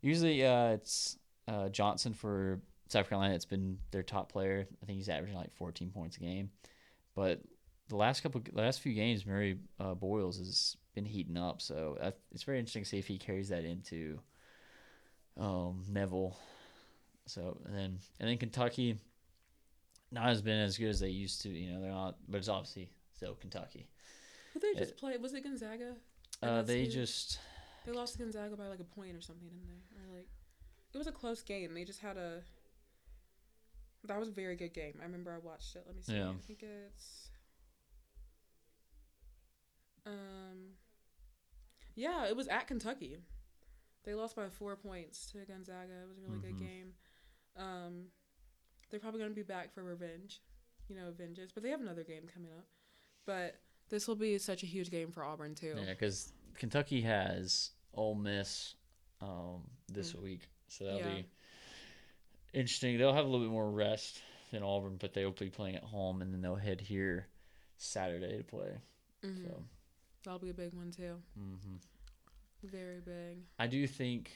Usually, 0.01 0.45
uh, 0.45 0.69
it's 0.69 1.17
uh, 1.47 1.69
Johnson 1.69 2.13
for 2.13 2.61
South 2.89 3.07
Carolina. 3.07 3.35
It's 3.35 3.45
been 3.45 3.77
their 3.91 4.03
top 4.03 4.31
player. 4.31 4.67
I 4.81 4.85
think 4.85 4.97
he's 4.97 5.09
averaging 5.09 5.37
like 5.37 5.53
14 5.53 5.91
points 5.91 6.17
a 6.17 6.21
game, 6.21 6.49
but 7.15 7.41
the 7.89 7.95
last 7.95 8.21
couple, 8.21 8.41
the 8.41 8.61
last 8.61 8.81
few 8.81 8.93
games, 8.93 9.25
Murray 9.25 9.57
uh, 9.79 9.93
Boyles 9.93 10.37
has 10.37 10.77
been 10.95 11.05
heating 11.05 11.37
up. 11.37 11.61
So 11.61 11.97
uh, 12.01 12.11
it's 12.31 12.43
very 12.43 12.59
interesting 12.59 12.83
to 12.83 12.89
see 12.89 12.97
if 12.97 13.07
he 13.07 13.17
carries 13.17 13.49
that 13.49 13.65
into 13.65 14.19
um, 15.37 15.83
Neville. 15.89 16.37
So 17.25 17.57
and 17.65 17.75
then 17.75 17.99
and 18.19 18.29
then 18.29 18.37
Kentucky, 18.37 18.97
not 20.11 20.25
has 20.25 20.41
been 20.41 20.59
as 20.59 20.77
good 20.77 20.89
as 20.89 20.99
they 20.99 21.09
used 21.09 21.41
to. 21.43 21.49
You 21.49 21.71
know 21.73 21.81
they're 21.81 21.91
not, 21.91 22.17
but 22.27 22.37
it's 22.37 22.49
obviously 22.49 22.89
still 23.15 23.35
Kentucky. 23.35 23.87
Who 24.53 24.59
they 24.59 24.67
It- 24.69 24.77
just 24.77 24.97
played? 24.97 25.21
Was 25.21 25.33
it 25.33 25.43
Gonzaga? 25.43 25.95
Uh, 26.41 26.61
they 26.61 26.85
just 26.87 27.39
They 27.85 27.91
lost 27.93 28.13
to 28.13 28.19
Gonzaga 28.19 28.55
by 28.57 28.67
like 28.67 28.79
a 28.81 28.83
point 28.83 29.15
or 29.15 29.21
something, 29.21 29.47
didn't 29.47 29.65
they? 29.65 30.13
Or 30.13 30.17
like, 30.17 30.27
it 30.93 30.97
was 30.97 31.07
a 31.07 31.11
close 31.11 31.41
game. 31.41 31.73
They 31.73 31.85
just 31.85 31.99
had 32.01 32.17
a. 32.17 32.41
That 34.05 34.19
was 34.19 34.27
a 34.27 34.33
very 34.33 34.57
good 34.57 34.73
game. 34.73 34.95
I 34.99 35.03
remember 35.05 35.31
I 35.31 35.37
watched 35.37 35.75
it. 35.77 35.83
Let 35.87 35.95
me 35.95 36.01
see. 36.01 36.15
Yeah. 36.17 36.31
I 36.31 36.41
think 36.45 36.61
it's. 36.63 37.29
Um. 40.05 40.73
Yeah, 41.95 42.25
it 42.27 42.35
was 42.35 42.47
at 42.47 42.67
Kentucky. 42.67 43.17
They 44.03 44.13
lost 44.13 44.35
by 44.35 44.49
four 44.49 44.75
points 44.75 45.25
to 45.31 45.39
Gonzaga. 45.45 46.01
It 46.03 46.07
was 46.07 46.17
a 46.17 46.21
really 46.21 46.37
Mhm. 46.37 46.41
good 46.41 46.57
game. 46.59 46.93
Um, 47.55 48.11
they're 48.89 48.99
probably 48.99 49.19
going 49.19 49.31
to 49.31 49.35
be 49.35 49.43
back 49.43 49.71
for 49.73 49.83
revenge, 49.83 50.41
you 50.89 50.95
know, 50.95 51.11
vengeance. 51.11 51.51
But 51.53 51.63
they 51.63 51.69
have 51.69 51.81
another 51.81 52.03
game 52.03 52.27
coming 52.27 52.51
up. 52.51 52.67
But 53.25 53.59
this 53.89 54.07
will 54.07 54.15
be 54.15 54.37
such 54.37 54.63
a 54.63 54.65
huge 54.65 54.89
game 54.91 55.11
for 55.11 55.23
Auburn 55.23 55.55
too. 55.55 55.75
yeah 55.77 55.91
because 55.91 56.33
Kentucky 56.55 57.01
has 57.01 57.71
Ole 57.93 58.15
Miss 58.15 58.75
um, 59.21 59.69
this 59.87 60.11
Mm. 60.13 60.21
week, 60.21 60.49
so 60.67 60.83
that'll 60.83 60.99
Yeah. 60.99 61.21
be 61.21 61.29
interesting. 62.53 62.97
They'll 62.97 63.13
have 63.13 63.25
a 63.25 63.27
little 63.29 63.45
bit 63.45 63.51
more 63.51 63.71
rest 63.71 64.21
than 64.51 64.63
Auburn, 64.63 64.97
but 64.97 65.13
they'll 65.13 65.31
be 65.31 65.49
playing 65.49 65.75
at 65.77 65.83
home, 65.83 66.21
and 66.21 66.33
then 66.33 66.41
they'll 66.41 66.55
head 66.57 66.81
here 66.81 67.27
Saturday 67.77 68.37
to 68.37 68.43
play. 68.43 68.81
Mhm. 69.21 69.45
So. 69.47 69.65
That'll 70.23 70.39
be 70.39 70.49
a 70.49 70.53
big 70.53 70.73
one 70.73 70.91
too. 70.91 71.21
hmm 71.35 71.77
Very 72.63 72.99
big. 73.01 73.39
I 73.59 73.67
do 73.67 73.85
think, 73.87 74.31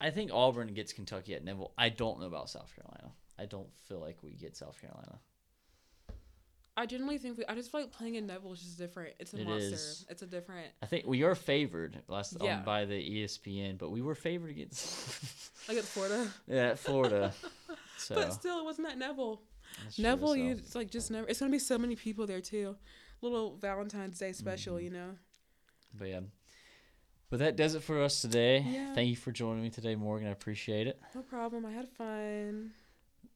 I 0.00 0.10
think 0.10 0.30
Auburn 0.32 0.72
gets 0.74 0.92
Kentucky 0.92 1.34
at 1.34 1.44
Neville. 1.44 1.72
I 1.76 1.88
don't 1.90 2.20
know 2.20 2.26
about 2.26 2.48
South 2.48 2.72
Carolina. 2.74 3.12
I 3.38 3.46
don't 3.46 3.68
feel 3.88 4.00
like 4.00 4.22
we 4.22 4.30
get 4.30 4.56
South 4.56 4.80
Carolina. 4.80 5.18
I 6.76 6.86
generally 6.86 7.18
think 7.18 7.36
we. 7.36 7.44
I 7.46 7.54
just 7.54 7.70
feel 7.70 7.82
like 7.82 7.90
playing 7.90 8.14
in 8.14 8.26
Neville 8.26 8.52
is 8.54 8.60
just 8.60 8.78
different. 8.78 9.14
It's 9.18 9.34
a 9.34 9.40
It 9.40 9.46
monster. 9.46 9.74
is. 9.74 10.06
It's 10.08 10.22
a 10.22 10.26
different. 10.26 10.68
I 10.82 10.86
think 10.86 11.04
we 11.06 11.22
are 11.24 11.34
favored 11.34 11.98
last 12.08 12.36
Yeah. 12.40 12.58
um, 12.58 12.64
by 12.64 12.86
the 12.86 12.94
ESPN, 12.94 13.76
but 13.76 13.90
we 13.90 14.00
were 14.00 14.14
favored 14.14 14.50
against 14.50 15.50
Like 15.68 15.76
at 15.78 15.84
Florida. 15.84 16.28
yeah 16.46 16.68
at 16.70 16.78
Florida. 16.78 17.32
So 17.98 18.14
But 18.14 18.32
still, 18.32 18.58
it 18.60 18.64
wasn't 18.64 18.88
at 18.88 18.96
Neville. 18.96 19.42
that's 19.84 19.96
true, 19.96 20.02
Neville, 20.04 20.28
so- 20.28 20.34
you 20.34 20.50
it's 20.52 20.74
like 20.74 20.90
just 20.90 21.10
never. 21.10 21.28
It's 21.28 21.38
gonna 21.40 21.52
be 21.52 21.58
so 21.58 21.76
many 21.76 21.96
people 21.96 22.26
there 22.26 22.40
too. 22.40 22.76
Little 23.20 23.56
Valentine's 23.58 24.18
Day 24.18 24.32
special, 24.32 24.76
Mhm. 24.76 24.84
you 24.84 24.90
know. 24.90 25.10
But 25.92 26.08
yeah. 26.08 26.20
But 27.30 27.38
that 27.38 27.56
does 27.56 27.76
it 27.76 27.82
for 27.82 28.02
us 28.02 28.20
today. 28.20 28.64
Yeah. 28.68 28.92
Thank 28.92 29.08
you 29.08 29.16
for 29.16 29.30
joining 29.30 29.62
me 29.62 29.70
today, 29.70 29.94
Morgan. 29.94 30.26
I 30.26 30.32
appreciate 30.32 30.88
it. 30.88 31.00
No 31.14 31.22
problem. 31.22 31.64
I 31.64 31.70
had 31.70 31.88
fun. 31.88 32.72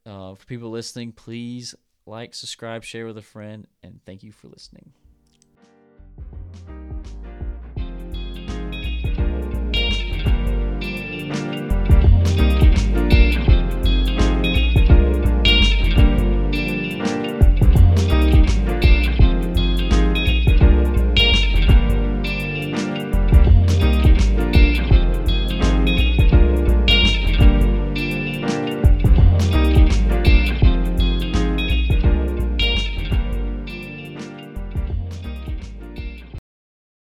Uh, 0.05 0.35
for 0.35 0.45
people 0.45 0.69
listening, 0.69 1.13
please 1.13 1.73
like, 2.05 2.35
subscribe, 2.35 2.83
share 2.83 3.05
with 3.05 3.17
a 3.17 3.21
friend, 3.21 3.67
and 3.81 3.99
thank 4.05 4.21
you 4.21 4.31
for 4.31 4.47
listening. 4.49 4.91